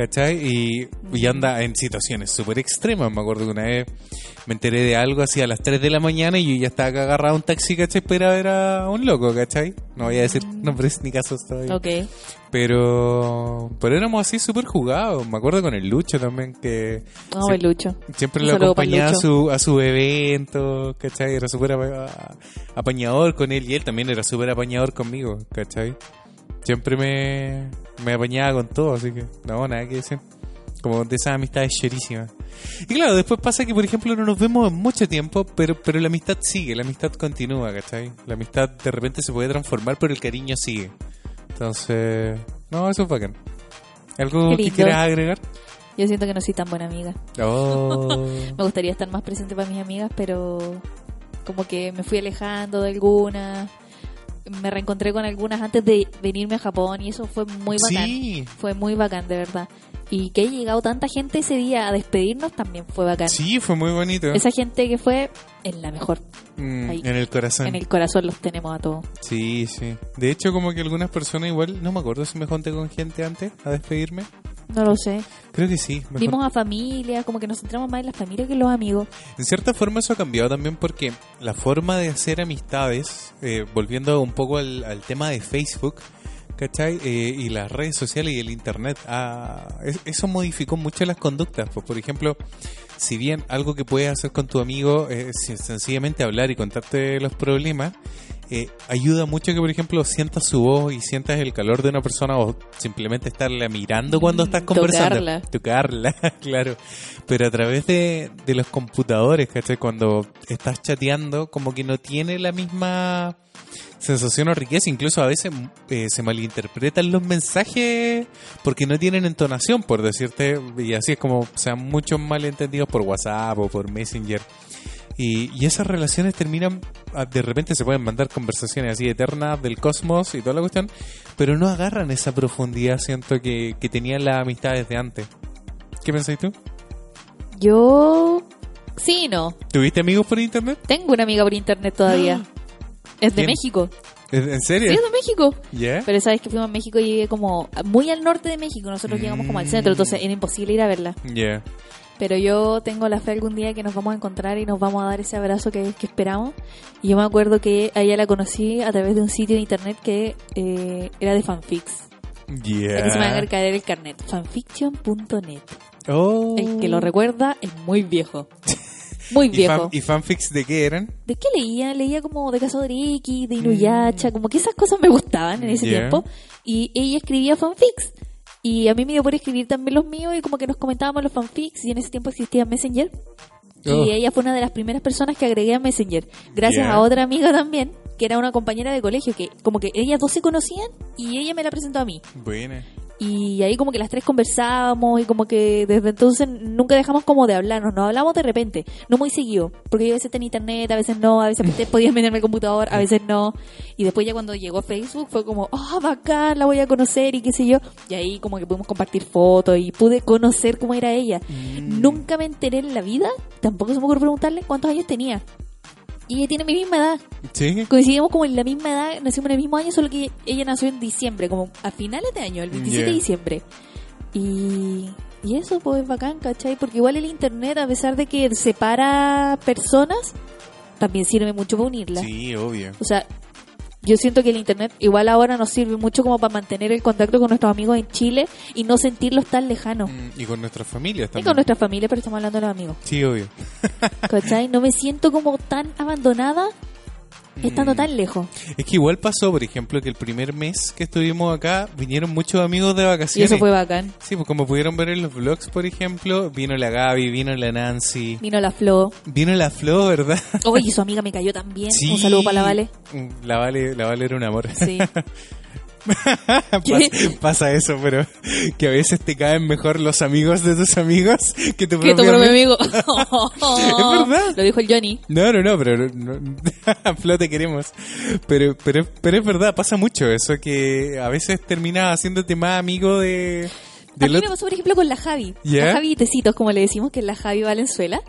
[0.00, 0.06] Mm.
[0.06, 0.36] ¿Cachai?
[0.46, 3.12] Y, y anda en situaciones súper extremas.
[3.12, 3.86] Me acuerdo que una vez
[4.46, 6.88] me enteré de algo así a las 3 de la mañana y yo ya estaba
[6.88, 8.00] agarrado a un taxi, ¿cachai?
[8.00, 9.74] Para ir a ver a un loco, ¿cachai?
[9.96, 11.76] No voy a decir nombres ni casos todavía.
[11.76, 11.86] Ok.
[12.50, 15.26] Pero, pero éramos así súper jugados.
[15.28, 17.02] Me acuerdo con el Lucho también, que
[17.32, 17.38] Sí.
[17.54, 17.94] el Lucho.
[18.16, 21.34] siempre lo acompañaba a su, a su evento, ¿cachai?
[21.34, 22.36] Era súper apa-
[22.74, 25.94] apañador con él y él también era súper apañador conmigo, ¿cachai?
[26.62, 27.70] Siempre me,
[28.04, 30.18] me apañaba con todo, así que no, nada que decir.
[30.82, 32.32] Como de esas amistades chorísimas.
[32.88, 36.00] Y claro, después pasa que, por ejemplo, no nos vemos en mucho tiempo, pero, pero
[36.00, 38.10] la amistad sigue, la amistad continúa, ¿cachai?
[38.26, 40.90] La amistad de repente se puede transformar, pero el cariño sigue.
[41.50, 42.38] Entonces,
[42.70, 43.34] no, eso es bacán.
[44.16, 45.38] ¿Algo Qué que quieras agregar?
[45.96, 47.14] Yo siento que no soy tan buena amiga.
[47.42, 48.26] Oh.
[48.56, 50.80] Me gustaría estar más presente para mis amigas, pero
[51.44, 53.68] como que me fui alejando de algunas.
[54.62, 58.06] Me reencontré con algunas antes de venirme a Japón y eso fue muy bacán.
[58.06, 59.68] Sí, Fue muy bacán, de verdad.
[60.12, 63.28] Y que haya llegado tanta gente ese día a despedirnos también fue bacán.
[63.28, 64.32] sí, fue muy bonito.
[64.32, 65.30] Esa gente que fue
[65.62, 66.18] es la mejor.
[66.56, 67.00] Mm, ahí.
[67.04, 67.68] en el corazón.
[67.68, 69.04] En el corazón los tenemos a todos.
[69.20, 69.96] Sí, sí.
[70.16, 73.24] De hecho, como que algunas personas igual, no me acuerdo si me junté con gente
[73.24, 74.24] antes a despedirme.
[74.74, 75.20] No lo sé.
[75.52, 75.96] Creo que sí.
[76.10, 76.20] mejor.
[76.20, 79.08] Vimos a familias, como que nos centramos más en la familia que en los amigos.
[79.38, 84.20] En cierta forma eso ha cambiado también porque la forma de hacer amistades, eh, volviendo
[84.20, 85.96] un poco al, al tema de Facebook,
[86.56, 86.98] ¿cachai?
[87.04, 91.68] Eh, y las redes sociales y el Internet, ah, es- eso modificó mucho las conductas.
[91.72, 92.36] Pues, por ejemplo,
[92.96, 97.34] si bien algo que puedes hacer con tu amigo es sencillamente hablar y contarte los
[97.34, 97.92] problemas,
[98.50, 102.00] eh, ayuda mucho que, por ejemplo, sientas su voz y sientas el calor de una
[102.02, 105.18] persona o simplemente estarla mirando cuando Mm, estás conversando.
[105.18, 105.40] tocarla.
[105.42, 106.76] Tocarla, claro.
[107.26, 109.76] Pero a través de, de los computadores, ¿cachai?
[109.76, 113.36] Cuando estás chateando, como que no tiene la misma
[113.98, 114.88] sensación o riqueza.
[114.90, 115.52] Incluso a veces
[115.90, 118.26] eh, se malinterpretan los mensajes
[118.64, 120.58] porque no tienen entonación, por decirte.
[120.78, 124.40] Y así es como sean muchos malentendidos por WhatsApp o por Messenger.
[125.22, 126.80] Y, y esas relaciones terminan,
[127.12, 130.88] ah, de repente se pueden mandar conversaciones así eternas del cosmos y toda la cuestión,
[131.36, 135.26] pero no agarran esa profundidad, siento que, que tenían las amistades de antes.
[136.04, 136.50] ¿Qué pensáis tú?
[137.58, 138.42] Yo...
[138.96, 139.54] Sí, no.
[139.72, 140.78] ¿Tuviste amigos por internet?
[140.86, 142.42] Tengo una amiga por internet todavía.
[143.20, 143.48] Es de ¿Quién?
[143.48, 143.90] México.
[144.32, 144.92] ¿En en Sí, serio?
[144.92, 145.54] es de México.
[145.72, 146.02] ¿Ya?
[146.06, 148.88] Pero sabes que fuimos a México y llegué como muy al norte de México.
[148.90, 151.14] Nosotros llegamos como al centro, entonces era imposible ir a verla.
[151.34, 151.62] Ya.
[152.20, 155.02] Pero yo tengo la fe algún día que nos vamos a encontrar y nos vamos
[155.02, 156.52] a dar ese abrazo que, que esperamos.
[157.02, 159.62] Y yo me acuerdo que a ella la conocí a través de un sitio de
[159.62, 162.08] internet que eh, era de fanfics.
[162.46, 162.98] Ya.
[162.98, 164.22] Aquí se me va a caer el carnet.
[164.24, 165.60] Fanfiction.net.
[166.08, 166.56] Oh.
[166.58, 168.48] El que lo recuerda es muy viejo.
[169.32, 169.76] Muy ¿Y, viejo.
[169.84, 171.08] fan- ¿Y fanfics de qué eran?
[171.26, 171.94] ¿De qué leía?
[171.94, 175.88] Leía como de X, de Inuyasha, como que esas cosas me gustaban en ese Mm.
[175.88, 176.24] Tiempo.
[176.64, 178.12] Y ella escribía fanfics.
[178.62, 181.22] Y a mí me dio por escribir también los míos y como que nos comentábamos
[181.22, 183.10] los fanfics y en ese tiempo existía Messenger.
[183.86, 184.04] Oh.
[184.04, 186.28] Y ella fue una de las primeras personas que agregué a Messenger.
[186.54, 190.20] Gracias a otra amiga también, que era una compañera de colegio, que como que ellas
[190.20, 192.20] dos se conocían y ella me la presentó a mí.
[192.34, 192.84] Buena.
[193.20, 197.46] Y ahí como que las tres conversábamos y como que desde entonces nunca dejamos como
[197.46, 200.90] de hablarnos, nos hablamos de repente, no muy seguido, porque yo a veces tenía internet,
[200.90, 203.52] a veces no, a veces podía meterme al computador, a veces no.
[203.98, 207.42] Y después ya cuando llegó Facebook fue como, ah, bacán, la voy a conocer y
[207.42, 207.78] qué sé yo.
[208.08, 211.42] Y ahí como que pudimos compartir fotos y pude conocer cómo era ella.
[211.82, 213.28] Nunca me enteré en la vida,
[213.60, 215.42] tampoco se me ocurrió preguntarle cuántos años tenía.
[216.30, 217.20] Y ella tiene mi misma edad.
[217.52, 217.84] ¿Sí?
[217.88, 220.86] Coincidimos como en la misma edad, nacimos en el mismo año, solo que ella nació
[220.86, 223.62] en diciembre, como a finales de año, el 27 de diciembre.
[224.32, 225.10] Y,
[225.42, 226.76] y eso pues es bacán, ¿cachai?
[226.76, 230.32] Porque igual el internet, a pesar de que separa personas,
[231.00, 232.24] también sirve mucho para unirlas.
[232.24, 232.92] Sí, obvio.
[233.00, 233.26] O sea,
[234.02, 237.38] yo siento que el internet igual ahora nos sirve mucho como para mantener el contacto
[237.38, 240.10] con nuestros amigos en Chile y no sentirlos tan lejanos.
[240.10, 241.44] Mm, Y con nuestras familias Y también.
[241.46, 242.96] con nuestra familia, pero estamos hablando de los amigos.
[243.04, 243.46] Sí, obvio.
[244.30, 244.68] ¿Cachai?
[244.68, 246.68] No me siento como tan abandonada
[247.62, 248.46] estando tan lejos.
[248.76, 252.60] Es que igual pasó, por ejemplo, que el primer mes que estuvimos acá vinieron muchos
[252.60, 253.50] amigos de Y vacaciones.
[253.50, 254.12] eso fue bacán.
[254.22, 257.72] Sí, pues como pudieron ver en los vlogs, por ejemplo, vino la Gaby, vino la
[257.72, 259.12] Nancy, Vino la Flo.
[259.26, 260.40] vino la Flo, ¿verdad?
[260.64, 261.90] Oye, su amiga me cayó también.
[261.92, 262.10] Sí.
[262.12, 262.88] Un saludo para la Vale.
[263.44, 264.68] La Vale, la Vale era un amor.
[264.74, 264.98] Sí.
[267.40, 268.26] Pasa eso, pero
[268.78, 272.16] que a veces te caen mejor los amigos de tus amigos que tu que tu
[272.16, 272.76] propio propio amigo.
[272.80, 274.26] amigo.
[274.26, 274.56] verdad.
[274.56, 275.20] Lo dijo el Johnny.
[275.28, 276.40] No, no, no, pero no,
[277.20, 277.92] Flo te queremos.
[278.46, 283.18] Pero, pero, pero es verdad, pasa mucho eso, que a veces terminas haciéndote más amigo
[283.18, 283.68] de...
[284.16, 285.54] A del mí me pasó, por ejemplo, con la Javi.
[285.62, 288.20] La Javi Tecitos, como le decimos, que es la Javi Valenzuela,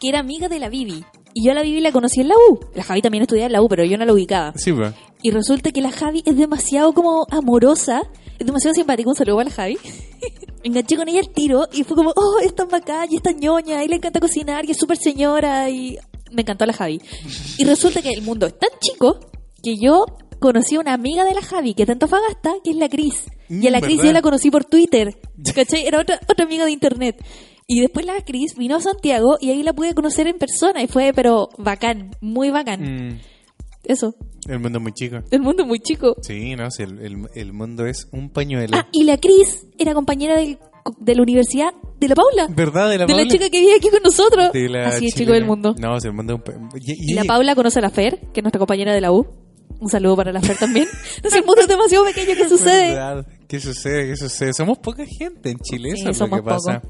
[0.00, 1.04] que era amiga de la Vivi.
[1.38, 2.58] Y yo a la Vivi la conocí en la U.
[2.74, 4.54] La Javi también estudiaba en la U, pero yo no la ubicaba.
[4.56, 4.92] Sí, pues.
[5.22, 8.02] Y resulta que la Javi es demasiado como amorosa,
[8.40, 9.08] es demasiado simpática.
[9.08, 9.78] Un saludo para la Javi.
[10.64, 13.22] Me enganché con ella al tiro y fue como, oh, es tan bacán y es
[13.22, 15.96] tan ñoña y le encanta cocinar y es súper señora y
[16.32, 17.00] me encantó la Javi.
[17.56, 19.20] Y resulta que el mundo es tan chico
[19.62, 20.06] que yo
[20.40, 23.26] conocí a una amiga de la Javi que es de Antofagasta, que es la Cris.
[23.48, 25.16] Y a la Mm, Cris yo la conocí por Twitter,
[25.54, 25.86] ¿cachai?
[25.86, 27.24] Era otra, otra amiga de internet.
[27.70, 30.86] Y después la Cris vino a Santiago y ahí la pude conocer en persona y
[30.86, 32.80] fue, pero bacán, muy bacán.
[32.80, 33.20] Mm,
[33.84, 34.14] Eso,
[34.48, 35.16] el mundo es muy chico.
[35.30, 36.16] el mundo es muy chico.
[36.22, 38.74] Sí, no, sí, el, el, el mundo es un pañuelo.
[38.74, 40.58] Ah, y la Cris era compañera del-
[40.98, 41.68] de la universidad
[42.00, 42.46] de la Paula.
[42.48, 42.88] ¿Verdad?
[42.88, 43.30] De la de la Paula?
[43.30, 44.50] chica que vive aquí con nosotros.
[44.54, 45.74] De la Así es, chico del mundo.
[45.78, 48.18] No, sí, el mundo es un pa- y, Y la Paula conoce a la Fer,
[48.32, 49.26] que es nuestra compañera de la U.
[49.78, 50.88] Un saludo para la Fer también.
[51.16, 52.98] Entonces el mundo es demasiado pequeño, ¿qué sucede?
[53.46, 54.06] ¿Qué sucede?
[54.08, 54.54] ¿Qué sucede?
[54.54, 56.80] Somos poca gente en Chile, Sí, eso es lo que pasa.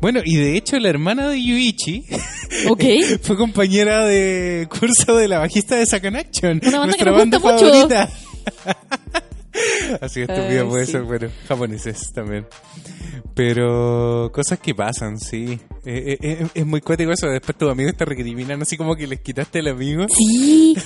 [0.00, 2.04] Bueno, y de hecho la hermana de Yuichi
[2.68, 2.82] Ok.
[3.22, 6.60] fue compañera de curso de la bajista de Sacan Action.
[6.66, 7.72] Una banda que nuestra nos banda gusta mucho.
[7.72, 8.08] favorita.
[10.00, 10.92] Así estúpido Ay, puede sí.
[10.92, 12.46] ser, bueno, japoneses también.
[13.34, 15.58] Pero cosas que pasan, sí.
[15.84, 17.26] Eh, eh, eh, es muy cuático eso.
[17.28, 20.06] Después tus amigos te recriminan así como que les quitaste el amigo.
[20.16, 20.76] Sí.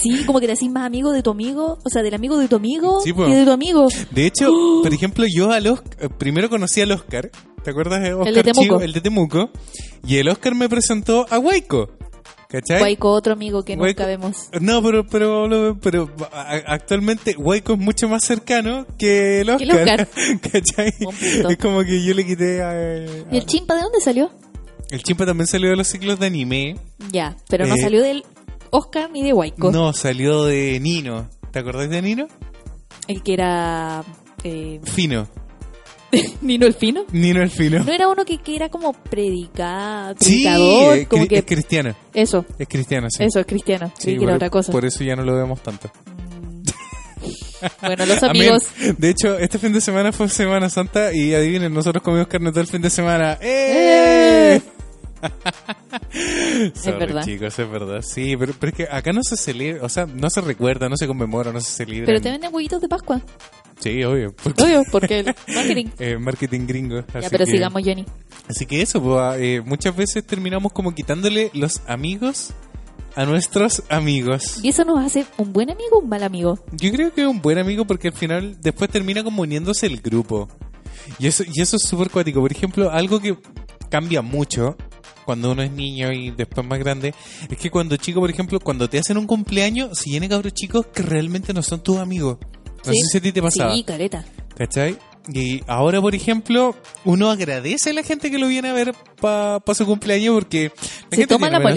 [0.00, 2.48] Sí, como que te decís más amigo de tu amigo, o sea, del amigo de
[2.48, 3.88] tu amigo Sí, que de tu amigo.
[4.10, 4.50] De hecho,
[4.82, 7.30] por ejemplo, yo al Oscar, primero conocí al Oscar.
[7.68, 8.80] ¿Te acuerdas de Oscar de Temuco.
[8.80, 9.50] El de Temuco.
[10.06, 11.90] Y el Oscar me presentó a Waiko.
[12.48, 12.78] ¿Cachai?
[12.78, 14.48] Guayco, otro amigo que nunca Waiko- vemos.
[14.58, 19.68] No, pero, pero, pero a- actualmente Waiko es mucho más cercano que el Oscar.
[19.68, 20.08] el Oscar.
[20.50, 20.94] ¿Cachai?
[21.50, 24.30] Es como que yo le quité a, ¿Y el chimpa de dónde salió?
[24.90, 26.76] El chimpa también salió de los ciclos de anime.
[27.12, 28.24] Ya, pero no Eh, salió del
[28.70, 29.70] Oscar ni de Guayco.
[29.70, 31.28] No, salió de Nino.
[31.50, 32.28] ¿Te acordás de Nino?
[33.08, 34.04] El que era.
[34.42, 35.28] Eh, Fino.
[36.42, 37.04] Nino el Fino.
[37.12, 37.84] Nino el Fino.
[37.84, 41.38] No era uno que, que era como predica, Sí, predicador, es, como que.
[41.38, 41.94] es cristiano.
[42.14, 43.24] Eso, Es cristiano, sí.
[43.24, 43.92] eso es cristiano.
[43.98, 44.72] Sí, que por, era otra cosa.
[44.72, 45.90] por eso ya no lo vemos tanto.
[47.82, 48.42] Bueno, los Amén.
[48.42, 48.62] amigos.
[48.96, 52.60] De hecho, este fin de semana fue Semana Santa y adivinen, nosotros comimos carne todo
[52.60, 53.36] el fin de semana.
[53.40, 54.60] ¡Eh!
[56.74, 57.24] Sorry, verdad.
[57.24, 58.02] chicos, es verdad.
[58.02, 60.96] Sí, pero, pero es que acá no se celebra, o sea, no se recuerda, no
[60.96, 62.06] se conmemora, no se celebra.
[62.06, 63.20] Pero te venden huevitos de Pascua.
[63.80, 64.34] Sí, obvio.
[64.42, 65.86] Porque, Obvio, porque el marketing.
[65.98, 67.04] eh, marketing gringo.
[67.20, 68.04] Ya, pero que- sigamos, Jenny.
[68.48, 72.50] Así que eso, pues, ah, eh, muchas veces terminamos como quitándole los amigos
[73.14, 74.60] a nuestros amigos.
[74.62, 76.58] ¿Y eso nos hace un buen amigo o un mal amigo?
[76.72, 80.00] Yo creo que es un buen amigo porque al final después termina como uniéndose el
[80.00, 80.48] grupo.
[81.18, 82.40] Y eso, y eso es súper cuático.
[82.40, 83.36] Por ejemplo, algo que
[83.90, 84.76] cambia mucho
[85.24, 87.14] cuando uno es niño y después más grande,
[87.50, 90.86] es que cuando chico, por ejemplo, cuando te hacen un cumpleaños, si vienen cabros chicos
[90.86, 92.38] que realmente no son tus amigos.
[92.84, 93.00] No Sí.
[93.02, 93.74] sé si a ti te pasaba.
[93.74, 94.24] Sí, careta.
[94.56, 94.96] ¿Cachai?
[95.32, 99.60] Y ahora, por ejemplo, uno agradece a la gente que lo viene a ver para
[99.74, 101.74] su cumpleaños porque la Se gente toma tiene la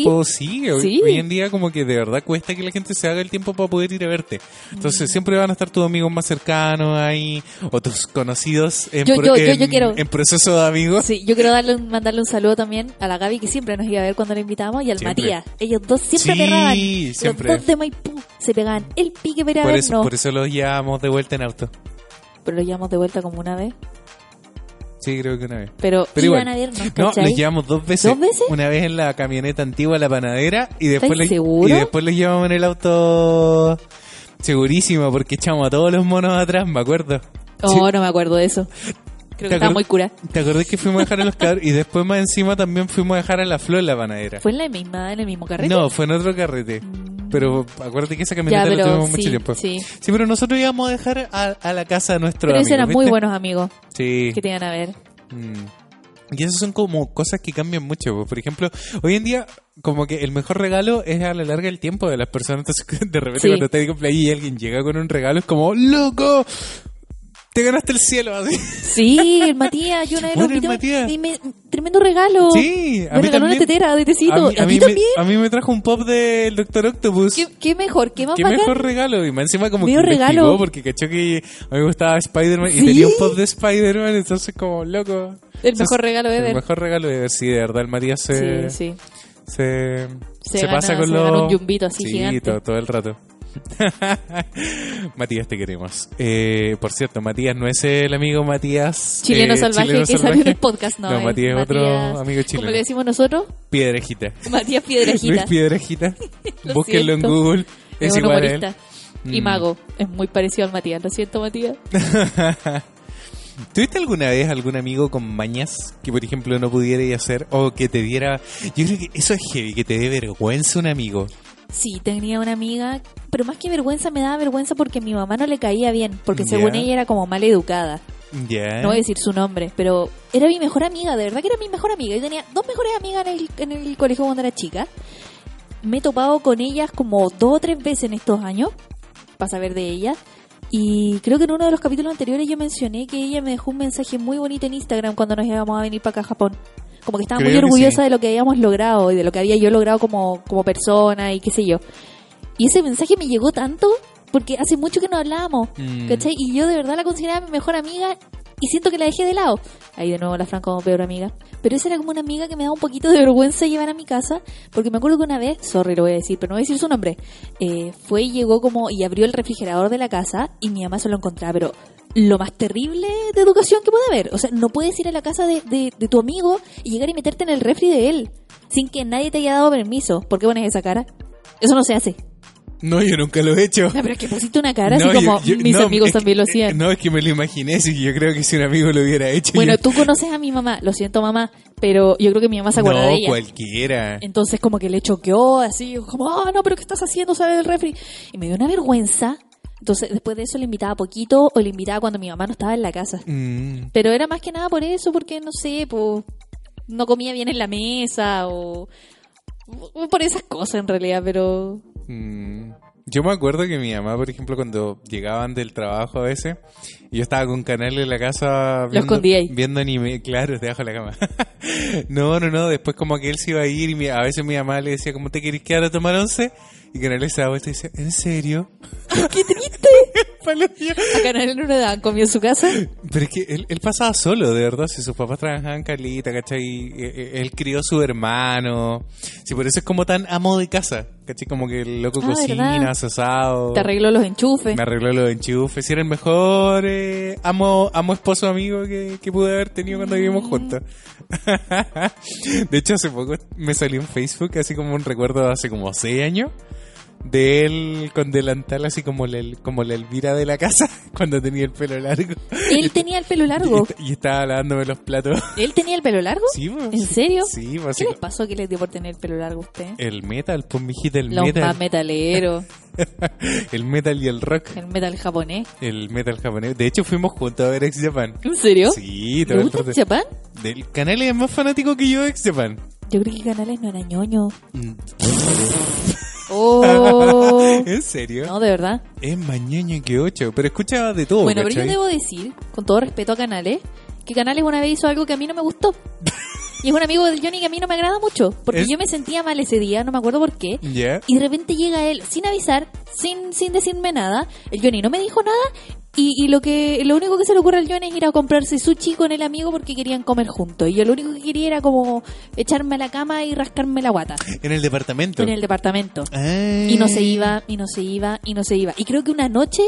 [0.00, 0.28] menos.
[0.28, 1.00] Sí, hoy, Sí.
[1.02, 3.54] hoy en día como que de verdad cuesta que la gente se haga el tiempo
[3.54, 4.40] para poder ir a verte.
[4.72, 9.14] Entonces siempre van a estar tus amigos más cercanos ahí o tus conocidos en, Yo-
[9.14, 11.04] pro- yo- yo- en- quiero- en proceso de amigos.
[11.06, 14.00] Sí, yo quiero darle mandarle un saludo también a la Gaby que siempre nos iba
[14.00, 15.22] a ver cuando la invitamos y al Siempre.
[15.24, 15.44] Matías.
[15.58, 16.76] Ellos dos siempre Sí, pegaban.
[17.14, 17.48] siempre.
[17.48, 19.86] Los dos de Maipú se pegaban el pique para Por vernos.
[19.86, 21.70] eso, por eso los llevamos de vuelta en auto.
[22.44, 23.74] Pero lo llevamos de vuelta como una vez.
[25.00, 25.70] Sí, creo que una vez.
[25.78, 26.48] Pero, Pero iban igual.
[26.48, 28.10] a vernos, No, los llevamos dos veces.
[28.10, 28.42] ¿Dos veces?
[28.50, 31.68] Una vez en la camioneta antigua, la panadera, y después, ¿Estás lo- seguro?
[31.68, 33.78] y después los llevamos en el auto
[34.42, 37.20] segurísimo, porque echamos a todos los monos atrás, me acuerdo.
[37.62, 37.78] Oh, Sí.
[37.92, 38.66] no me acuerdo de eso.
[39.40, 40.10] Creo ¿Te que estaba acuer- muy cura.
[40.32, 41.64] ¿Te acordás que fuimos a dejar a los cabros?
[41.64, 44.40] Y después más encima también fuimos a dejar a la flor en la panadera.
[44.40, 45.74] ¿Fue en la misma, en el mismo carrete?
[45.74, 46.80] No, fue en otro carrete.
[47.30, 49.54] Pero acuérdate que esa Ya, camioneta la tuvimos sí, mucho tiempo.
[49.54, 49.78] sí.
[50.00, 52.74] Sí, pero nosotros íbamos a dejar a, a la casa de nuestro Pero ellos amigo.
[52.84, 54.32] eran muy buenos amigos Sí.
[54.34, 54.90] que te iban a ver.
[55.30, 56.36] Mm.
[56.36, 58.14] Y esas son como cosas que cambian mucho.
[58.14, 58.28] pues.
[58.28, 58.68] Por ejemplo,
[59.02, 59.46] hoy en día,
[59.82, 62.60] como que el mejor regalo es a la larga el tiempo de las personas.
[62.68, 63.48] Entonces, de repente, Sí.
[63.48, 66.44] cuando estás de cumpleaños y alguien llega con un regalo, es como, ¡loco!
[67.52, 68.54] Te ganaste el cielo, así.
[68.56, 71.10] Sí, el Matías, yo una vez lo Bueno, el invité Matías.
[71.10, 72.50] y me, tremendo regalo.
[72.52, 73.58] Sí, a me mí regaló una también.
[73.58, 74.34] tetera de tecito.
[74.46, 75.06] A mí, a ¿A mí ti me, también?
[75.16, 77.34] a mí me trajo un pop del Doctor Octopus.
[77.34, 78.58] ¿Qué, qué mejor, qué más Qué bacán.
[78.58, 79.26] mejor regalo.
[79.26, 80.56] Y más encima como Medio que regalo.
[80.58, 82.84] porque cachó que a mí me gustaba Spider-Man y ¿Sí?
[82.86, 85.12] tenía un pop de Spider-Man, entonces como loco.
[85.62, 86.54] El Entonces, mejor regalo El ever.
[86.54, 88.94] mejor regalo de ver, sí, de verdad, el Matías se, Sí, sí.
[89.46, 90.06] se,
[90.40, 91.42] Se se gana- pasa con se los...
[91.42, 92.40] un yumbito así sí, gigante.
[92.42, 93.16] todo, todo el rato.
[95.16, 96.08] Matías, te queremos.
[96.18, 99.22] Eh, por cierto, Matías no es el amigo Matías...
[99.24, 100.50] Chileno eh, salvaje chileno que salió en salvaje.
[100.50, 101.10] el podcast, no.
[101.10, 102.60] No, es Matías es otro amigo chileno.
[102.62, 104.32] Como le decimos nosotros, Piedrejita.
[104.50, 105.26] Matías Piedrajita.
[105.34, 106.14] Luis Piedrejita.
[106.64, 107.22] Lo Búsquenlo en.
[107.22, 107.64] Google.
[107.98, 108.56] Es Es, igual a él.
[108.56, 108.74] humorista.
[109.26, 109.44] Y Mm.
[109.44, 109.76] mago.
[109.98, 111.02] Es muy parecido al Matías.
[111.04, 111.76] Lo siento, Matías.
[113.74, 117.46] ¿Tuviste alguna vez algún amigo con mañas que, por ejemplo, no pudiera ir a hacer
[117.50, 118.40] o que te diera...
[118.74, 121.26] Yo creo que eso es heavy, que te dé vergüenza un amigo.
[121.72, 125.46] Sí, tenía una amiga, pero más que vergüenza me daba vergüenza porque mi mamá no
[125.46, 128.00] le caía bien, porque según ella era como mal educada.
[128.82, 131.56] No voy a decir su nombre, pero era mi mejor amiga, de verdad que era
[131.58, 132.16] mi mejor amiga.
[132.16, 134.86] Yo tenía dos mejores amigas en el, en el colegio cuando era chica.
[135.82, 138.70] Me he topado con ellas como dos o tres veces en estos años
[139.36, 140.14] para saber de ella.
[140.70, 143.72] Y creo que en uno de los capítulos anteriores yo mencioné que ella me dejó
[143.72, 146.52] un mensaje muy bonito en Instagram cuando nos íbamos a venir para acá a Japón.
[147.10, 148.02] Como que estaba Creo muy orgullosa sí.
[148.04, 151.32] de lo que habíamos logrado y de lo que había yo logrado como, como persona
[151.32, 151.78] y qué sé yo.
[152.58, 153.88] Y ese mensaje me llegó tanto
[154.32, 156.06] porque hace mucho que no hablábamos, Mm.
[156.08, 156.34] ¿cachai?
[156.38, 158.16] Y yo de verdad la consideraba mi mejor amiga
[158.62, 159.58] y siento que la dejé de lado.
[159.96, 161.32] Ahí de nuevo la Fran como peor amiga.
[161.62, 163.94] Pero esa era como una amiga que me daba un poquito de vergüenza llevar a
[163.94, 166.54] mi casa, porque me acuerdo que una vez, sorry lo voy a decir, pero no
[166.56, 167.16] voy a decir su nombre,
[167.58, 170.98] eh, fue y llegó como y abrió el refrigerador de la casa y mi mamá
[170.98, 171.72] se lo encontraba, pero
[172.14, 174.34] lo más terrible de educación que puede haber.
[174.34, 177.08] O sea, no puedes ir a la casa de, de- de tu amigo y llegar
[177.08, 178.30] y meterte en el refri de él,
[178.68, 180.20] sin que nadie te haya dado permiso.
[180.20, 181.06] ¿Por qué pones esa cara?
[181.60, 182.16] Eso no se hace.
[182.82, 183.90] No, yo nunca lo he hecho.
[183.92, 186.08] No, pero es que pusiste una cara No, así como yo- yo- mis no, amigos
[186.08, 186.78] que- también lo hacían.
[186.78, 189.28] No, es que me lo imaginé, sí, yo creo que si un amigo lo hubiera
[189.28, 189.52] hecho...
[189.54, 192.56] Bueno, yo- tú conoces a mi mamá, lo siento mamá, pero yo creo que mi
[192.56, 193.28] mamá se acuerda No, de ella.
[193.28, 194.18] cualquiera.
[194.22, 197.34] Entonces como que le choqueó así, como, ah, no, pero ¿qué estás haciendo?
[197.34, 197.94] Sale del refri.
[198.32, 199.36] Y me dio una vergüenza.
[199.80, 202.74] Entonces después de eso le invitaba poquito o le invitaba cuando mi mamá no estaba
[202.74, 203.20] en la casa.
[203.26, 206.24] Mm, Pero era más que nada por eso, porque no sé, pues
[206.86, 208.88] no comía bien en la mesa o,
[209.66, 212.72] o por esas cosas en realidad, pero mm.
[213.12, 216.56] Yo me acuerdo que mi mamá, por ejemplo, cuando llegaban del trabajo a veces,
[217.10, 219.48] yo estaba con canal en la casa viendo, ahí.
[219.50, 221.16] viendo anime, claro, debajo de la cama.
[222.08, 224.54] no, no, no, después como que él se iba a ir y a veces mi
[224.54, 226.52] mamá le decía, ¿cómo te querés quedar a tomar once?
[226.92, 228.70] Y Canales se da vuelta y dice, ¿en serio?
[229.30, 229.88] ¡qué triste!
[230.46, 232.68] A Canal no le daban comida en su casa.
[233.12, 234.86] Pero es que él, él pasaba solo, de verdad.
[234.86, 236.86] Si sus papás trabajaban calita, ¿cachai?
[236.88, 239.04] Eh, eh, Él crió su hermano.
[239.44, 241.46] Si por eso es como tan amo de casa, ¿cachai?
[241.48, 243.72] Como que el loco Ah, cocina, hace asado.
[243.72, 244.76] Te arregló los enchufes.
[244.76, 245.88] Me arregló los enchufes.
[245.88, 250.16] Y era el mejor eh, amo, amo esposo amigo que, que pude haber tenido cuando
[250.16, 250.48] vivimos Mm.
[250.48, 250.82] juntos.
[252.70, 255.92] de hecho, hace poco me salió en Facebook así como un recuerdo de hace como
[255.92, 256.50] 6 años.
[257.24, 261.64] De él con delantal así como la, como la Elvira de la casa cuando tenía
[261.64, 262.32] el pelo largo.
[262.70, 263.86] Él tenía el pelo largo.
[263.98, 265.40] Y, y estaba lavándome los platos.
[265.58, 266.44] ¿Él tenía el pelo largo?
[266.52, 266.92] Sí, pues.
[266.92, 267.44] ¿En serio?
[267.46, 269.90] Sí, pues, ¿Qué les pasó que les dio por tener el pelo largo a usted?
[269.98, 271.62] El metal, pues mijita, el Los metal.
[271.64, 272.64] más metaleros.
[273.72, 274.76] el metal y el rock.
[274.76, 275.68] El metal japonés.
[275.80, 276.76] El metal japonés.
[276.76, 278.34] De hecho, fuimos juntos a ver Ex Japan.
[278.42, 278.90] ¿En serio?
[278.92, 279.92] Sí, ¿Le todo el gusta rato.
[279.94, 280.22] Japan?
[280.62, 282.76] Del canal es más fanático que yo Ex Japan.
[283.10, 284.48] Yo creo que Canales no era ñoño.
[286.50, 287.82] Oh.
[287.86, 288.46] ¿En serio?
[288.46, 289.02] No, de verdad.
[289.20, 291.42] Es más ñoño que ocho, pero escuchaba de todo.
[291.44, 293.80] Bueno, pero yo debo decir, con todo respeto a Canales,
[294.24, 295.94] que Canales una vez hizo algo que a mí no me gustó.
[296.82, 298.54] Y es un amigo de Johnny que a mí no me agrada mucho.
[298.64, 300.78] Porque Es- yo me sentía mal ese día, no me acuerdo por qué.
[300.80, 304.48] Y de repente llega él sin avisar, sin, sin decirme nada.
[304.70, 305.58] El Johnny no me dijo nada.
[306.16, 308.32] Y, y lo que lo único que se le ocurre al Johnny es ir a
[308.32, 310.88] comprarse sushi con el amigo porque querían comer juntos.
[310.88, 312.22] Y yo lo único que quería era como
[312.56, 315.42] echarme a la cama y rascarme la guata En el departamento.
[315.42, 316.24] en el departamento.
[316.32, 318.92] Y no se iba, y no se iba, y no se iba.
[318.96, 319.82] Y creo que una noche,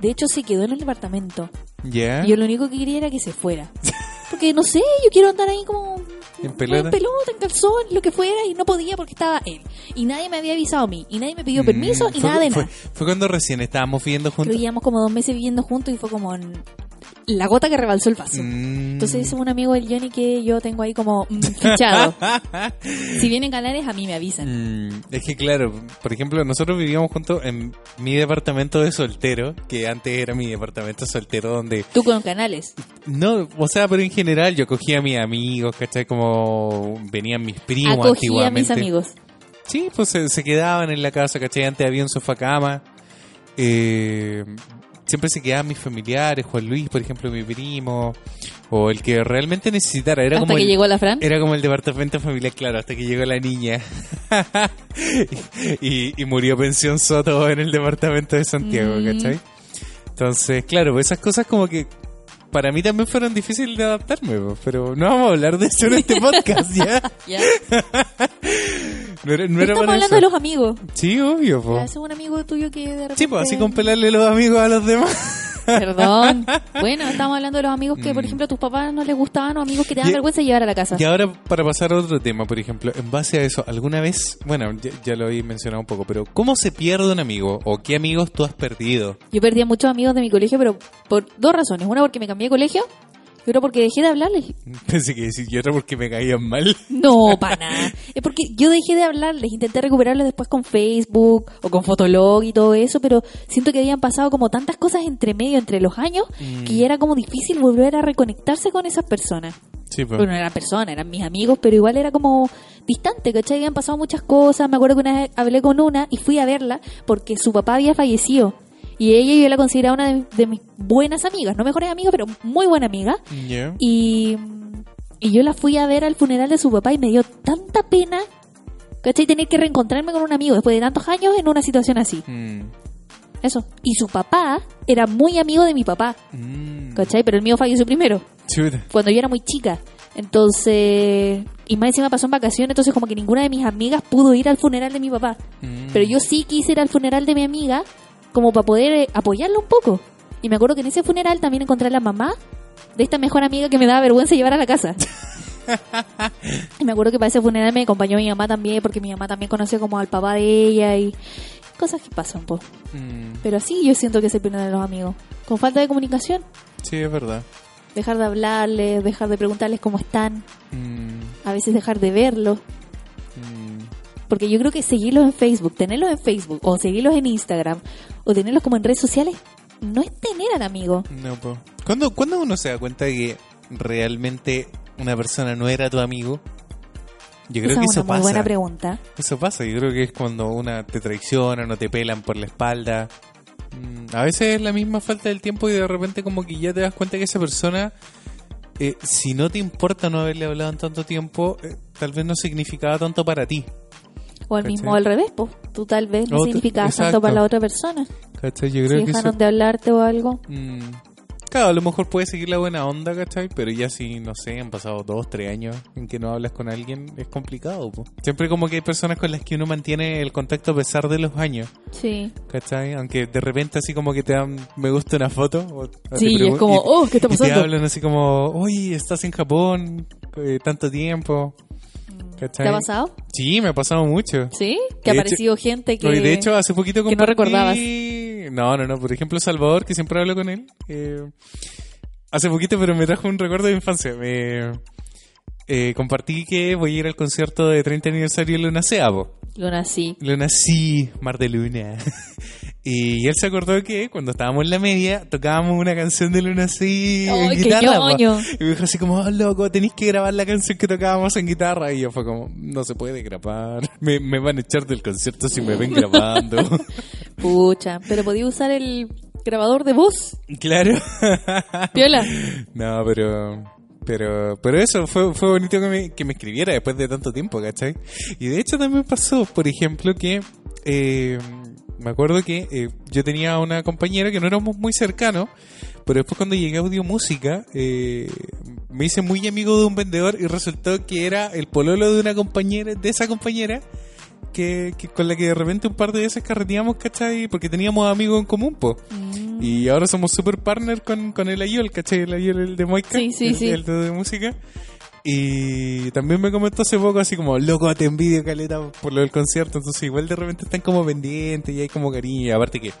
[0.00, 1.50] de hecho, se quedó en el departamento.
[1.84, 2.24] Ya.
[2.24, 3.70] Y yo lo único que quería era que se fuera.
[4.32, 6.02] Porque no sé, yo quiero andar ahí como
[6.42, 6.88] En pelota.
[6.88, 9.60] en pelota, en calzón, lo que fuera, y no podía porque estaba él.
[9.94, 12.30] Y nadie me había avisado a mí, y nadie me pidió permiso, Mm, y fue-
[12.30, 12.74] nada de fue, nada.
[12.94, 14.56] Fue cuando recién estábamos viviendo juntos.
[14.56, 16.32] llevamos como dos meses viviendo juntos y fue como
[17.26, 18.42] la gota que rebalsó el vaso.
[18.42, 18.92] Mm.
[18.92, 22.14] Entonces es un amigo del Johnny que yo tengo ahí como mm, fichado.
[23.20, 24.88] si vienen canales, a mí me avisan.
[24.88, 29.86] Mm, es que claro, por ejemplo, nosotros vivíamos juntos en mi departamento de soltero, que
[29.88, 32.74] antes era mi departamento soltero donde Tú con canales.
[33.06, 36.04] no, o sea, pero en general yo cogía a mis amigos, ¿cachai?
[36.06, 38.10] Como venían mis primos Acogí a
[38.48, 38.60] antiguamente.
[38.60, 39.06] mis amigos.
[39.64, 41.64] Sí, pues se, se quedaban en la casa, ¿cachai?
[41.64, 42.82] Antes había un sofá cama.
[43.56, 44.44] Eh,
[45.12, 48.14] siempre se quedaban mis familiares, Juan Luis, por ejemplo, mi primo,
[48.70, 50.24] o el que realmente necesitara.
[50.24, 51.18] Era Hasta como que el- llegó la Fran.
[51.20, 53.78] Era como el departamento familiar, claro, hasta que llegó la niña.
[55.82, 59.04] y, y murió pensión Soto en el departamento de Santiago, Mm.
[59.12, 59.40] ¿cachai?
[60.08, 61.86] Entonces, claro, pues esas cosas como que
[62.50, 65.86] para mí también fueron difíciles de adaptarme, pues, pero no vamos a hablar de eso
[65.86, 67.02] en este podcast, ¿ya?
[67.26, 67.40] Ya.
[69.24, 70.14] No era, no era Estamos hablando eso.
[70.16, 70.80] de los amigos.
[70.94, 73.16] Sí, obvio, ese es un amigo tuyo que de repente...
[73.16, 75.38] Sí, pues así con pelarle los amigos a los demás.
[75.64, 76.44] Perdón.
[76.80, 78.26] Bueno, estamos hablando de los amigos que, por Mm.
[78.26, 80.64] ejemplo, a tus papás no les gustaban o amigos que te dan Y- vergüenza llevar
[80.64, 80.96] a la casa.
[80.98, 84.38] Y ahora, para pasar a otro tema, por ejemplo, en base a eso, ¿alguna vez,
[84.44, 87.60] bueno, ya, ya lo habéis mencionado un poco, pero ¿cómo se pierde un amigo?
[87.64, 89.16] ¿O qué amigos tú has perdido?
[89.30, 90.76] Yo perdí a muchos amigos de mi colegio, pero
[91.08, 91.86] por dos razones.
[91.86, 92.82] Una porque me cambié de colegio
[93.46, 94.44] y otra porque dejé de hablarles.
[94.86, 96.76] Pensé que decir, y otra porque me caían mal.
[96.88, 97.92] No, para nada.
[98.14, 102.52] Es porque yo dejé de hablarles, intenté recuperarles después con Facebook o con Fotolog y
[102.52, 106.24] todo eso, pero siento que habían pasado como tantas cosas entre medio, entre los años,
[106.40, 106.64] Mm.
[106.64, 109.54] que ya era como difícil volver a reconectarse con esas personas.
[109.90, 110.18] Sí, pues.
[110.18, 112.48] Bueno, no eran personas, eran mis amigos, pero igual era como
[112.86, 113.58] distante, ¿cachai?
[113.58, 114.68] Habían pasado muchas cosas.
[114.68, 117.74] Me acuerdo que una vez hablé con una y fui a verla porque su papá
[117.74, 118.54] había fallecido.
[119.02, 122.26] Y ella yo la consideraba una de, de mis buenas amigas, no mejores amigas, pero
[122.44, 123.16] muy buena amiga.
[123.80, 124.36] Y,
[125.18, 127.82] y yo la fui a ver al funeral de su papá y me dio tanta
[127.88, 128.18] pena,
[129.02, 129.26] ¿cachai?
[129.26, 132.22] Tener que reencontrarme con un amigo después de tantos años en una situación así.
[132.28, 132.60] Mm.
[133.42, 133.64] Eso.
[133.82, 136.94] Y su papá era muy amigo de mi papá, Mm.
[136.94, 137.24] ¿cachai?
[137.24, 138.84] Pero el mío falleció primero Chuta.
[138.92, 139.80] cuando yo era muy chica.
[140.14, 144.34] Entonces, y más encima pasó en vacaciones, entonces como que ninguna de mis amigas pudo
[144.34, 145.36] ir al funeral de mi papá.
[145.60, 145.88] Mm.
[145.92, 147.82] Pero yo sí quise ir al funeral de mi amiga
[148.32, 150.00] como para poder eh, apoyarla un poco.
[150.42, 152.34] Y me acuerdo que en ese funeral también encontré a la mamá
[152.96, 154.94] de esta mejor amiga que me daba vergüenza llevar a la casa.
[156.78, 159.28] y me acuerdo que para ese funeral me acompañó mi mamá también, porque mi mamá
[159.28, 161.14] también conoció como al papá de ella y
[161.78, 162.60] cosas que pasan, pues.
[162.92, 163.34] Mm.
[163.42, 165.14] Pero así yo siento que se pierden los amigos.
[165.46, 166.42] Con falta de comunicación,
[166.82, 167.42] Sí, es verdad.
[167.94, 170.42] dejar de hablarles, dejar de preguntarles cómo están,
[170.72, 171.20] Mm.
[171.48, 172.58] a veces dejar de verlos.
[173.36, 173.84] Mm.
[174.28, 177.78] Porque yo creo que seguirlos en Facebook, tenerlos en Facebook, o seguirlos en Instagram,
[178.24, 179.36] o tenerlos como en redes sociales,
[179.80, 181.02] no es tener al amigo.
[181.22, 181.58] No, po.
[181.84, 183.36] ¿Cuándo, ¿Cuándo uno se da cuenta de que
[183.70, 186.40] realmente una persona no era tu amigo?
[187.48, 188.22] Yo creo Esa que es eso una muy pasa.
[188.22, 188.98] buena pregunta.
[189.18, 192.46] Eso pasa, yo creo que es cuando una te traiciona, no te pelan por la
[192.46, 193.08] espalda.
[193.78, 196.72] Mm, A veces es la misma falta del tiempo y de repente como que ya
[196.72, 197.92] te das cuenta que esa persona,
[198.78, 202.34] eh, si no te importa no haberle hablado en tanto tiempo, eh, tal vez no
[202.36, 203.64] significaba tanto para ti.
[204.52, 204.72] O al ¿Cachai?
[204.72, 205.50] mismo al revés, pues.
[205.72, 208.06] Tú tal vez no O tú- significabas tanto para la otra persona.
[208.40, 208.70] ¿Cachai?
[208.70, 209.18] Yo Si creo que eso...
[209.18, 210.40] dejaron de hablarte o algo.
[210.48, 210.80] Mm,
[211.50, 213.50] Claro, a lo mejor puedes seguir la buena onda, ¿cachai?
[213.54, 216.70] Pero ya si, no sé, han pasado dos, tres años en que no hablas con
[216.70, 218.04] alguien, es complicado, po.
[218.22, 221.18] Siempre como que hay personas con las que uno mantiene el contacto a pesar de
[221.18, 221.68] los años.
[221.90, 222.32] Sí.
[222.48, 222.94] ¿Cachai?
[222.94, 225.58] Aunque de repente así como que te dan me gusta una foto.
[225.74, 227.60] O, Sí, y es como, y- oh, ¿qué está y te pasando?
[227.60, 231.54] hablan así como, oye, estás en Japón eh, tanto tiempo.
[232.42, 232.64] ¿Cachai?
[232.66, 233.16] ¿Te ha pasado?
[233.32, 234.48] Sí, me ha pasado mucho.
[234.52, 234.78] Sí.
[235.02, 236.08] Que ha aparecido gente que...
[236.08, 237.30] De hecho, hace poquito que no compartí...
[237.30, 237.78] recordabas.
[238.52, 238.98] No, no, no.
[238.98, 240.66] Por ejemplo, Salvador, que siempre hablo con él.
[240.88, 241.20] eh,
[242.32, 244.14] hace poquito, pero me trajo un recuerdo de infancia.
[244.14, 244.72] Me,
[245.68, 249.38] eh, compartí que voy a ir al concierto de 30 aniversario de Luna Sea, po.
[249.54, 250.16] Luna sí.
[250.20, 251.96] Luna sí, Mar de Luna.
[252.84, 256.66] y él se acordó que cuando estábamos en la media tocábamos una canción de Luna
[256.66, 258.16] sí en ¡Ay, qué guitarra.
[258.18, 261.46] Y me dijo así como, oh, loco, tenéis que grabar la canción que tocábamos en
[261.46, 261.92] guitarra.
[261.92, 263.88] Y yo fue como, no se puede grabar.
[264.00, 266.56] Me, me van a echar del concierto si me ven grabando.
[267.36, 268.00] Pucha.
[268.08, 269.08] Pero podía usar el
[269.44, 270.36] grabador de voz.
[270.58, 270.94] claro.
[271.94, 272.24] Piola.
[272.74, 273.64] no, pero...
[274.04, 277.62] Pero, pero eso fue, fue bonito que me, que me escribiera después de tanto tiempo,
[277.62, 277.94] ¿cachai?
[278.40, 280.40] Y de hecho también pasó, por ejemplo, que
[280.84, 281.38] eh,
[282.02, 285.48] me acuerdo que eh, yo tenía una compañera que no éramos muy cercanos,
[286.04, 288.30] pero después cuando llegué a Audio Música, eh,
[288.90, 292.34] me hice muy amigo de un vendedor y resultó que era el pololo de una
[292.34, 293.80] compañera, de esa compañera,
[294.52, 297.48] que, que con la que de repente un par de veces carreteamos, ¿cachai?
[297.48, 298.96] Porque teníamos amigos en común, po.
[299.10, 299.62] Mm.
[299.62, 302.20] Y ahora somos super partner con, con el Ayol, ¿cachai?
[302.20, 303.18] El Ayol, el de Moica.
[303.18, 303.68] Sí, sí, el, sí.
[303.70, 304.54] el de música.
[305.24, 309.30] Y también me comentó hace poco así como, loco, te envidio, Caleta, por lo del
[309.30, 309.78] concierto.
[309.78, 312.56] Entonces igual de repente están como pendientes y hay como cariño.
[312.56, 312.94] Aparte que, yo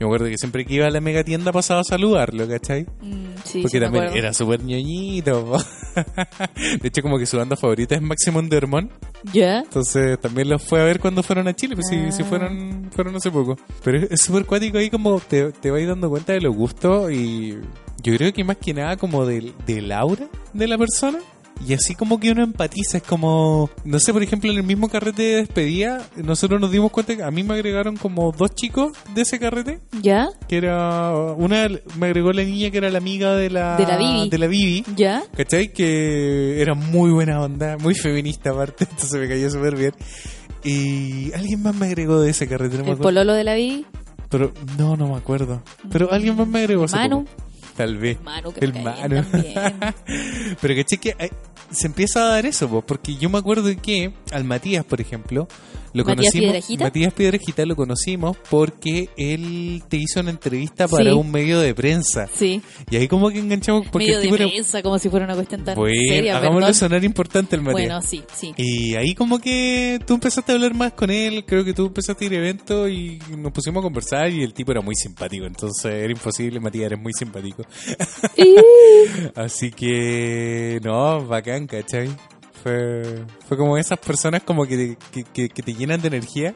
[0.00, 2.82] me acuerdo que siempre que iba a la mega tienda pasaba a saludarlo, ¿cachai?
[3.00, 5.56] Mm, sí, Porque sí también era súper ñoñito.
[6.80, 8.90] de hecho, como que su banda favorita es Maximum de Hermón.
[9.32, 9.60] ¿Ya?
[9.60, 12.10] Entonces también los fue a ver cuando fueron a Chile, pues Ah.
[12.10, 13.56] si, si fueron fueron hace poco.
[13.84, 17.56] Pero es- súper cuático ahí como te, te vas dando cuenta de los gustos y
[18.02, 21.18] yo creo que más que nada como del, del aura de la persona.
[21.66, 24.88] Y así como que uno empatiza, es como, no sé, por ejemplo, en el mismo
[24.88, 28.92] carrete de despedida, nosotros nos dimos cuenta que a mí me agregaron como dos chicos
[29.14, 30.28] de ese carrete, ¿Ya?
[30.48, 33.96] que era, una me agregó la niña que era la amiga de la, De la
[33.96, 34.30] Bibi.
[34.30, 35.22] de la Bibi, ¿Ya?
[35.36, 35.72] ¿cachai?
[35.72, 39.92] Que era muy buena onda, muy feminista aparte, entonces me cayó súper bien.
[40.64, 43.86] Y alguien más me agregó de ese carrete, no El pololo de la vi.
[44.28, 45.62] Pero no, no me acuerdo.
[45.90, 46.86] Pero alguien más me agregó.
[46.88, 47.24] Manu.
[47.76, 48.20] Tal vez.
[48.22, 49.24] Manu, que El Manu.
[50.60, 51.30] Pero que cheque, eh,
[51.70, 55.48] se empieza a dar eso, po, porque yo me acuerdo que al Matías, por ejemplo,
[55.92, 56.80] lo ¿Matías conocimos.
[56.80, 61.16] Matías Piedrahita lo conocimos porque él te hizo una entrevista para Sí.
[61.16, 62.28] un medio de prensa.
[62.34, 62.60] Sí.
[62.90, 65.64] Y ahí como que enganchamos porque Medio de era- prensa, como si fuera una cuestión
[65.64, 66.74] tan Bueno, seria, hagámoslo perdón.
[66.74, 67.88] sonar importante el Matías.
[67.88, 68.52] Bueno, sí, sí.
[68.56, 72.24] Y ahí como que tú empezaste a hablar más con él, creo que tú empezaste
[72.24, 75.46] a ir a eventos y nos pusimos a conversar y el tipo era muy simpático,
[75.46, 77.64] entonces era imposible, Matías, eres muy simpático.
[79.34, 82.08] Así que, no, bacán, ¿cachai?
[82.68, 86.54] Fue, fue como esas personas como que te, que, que- que te llenan de energía,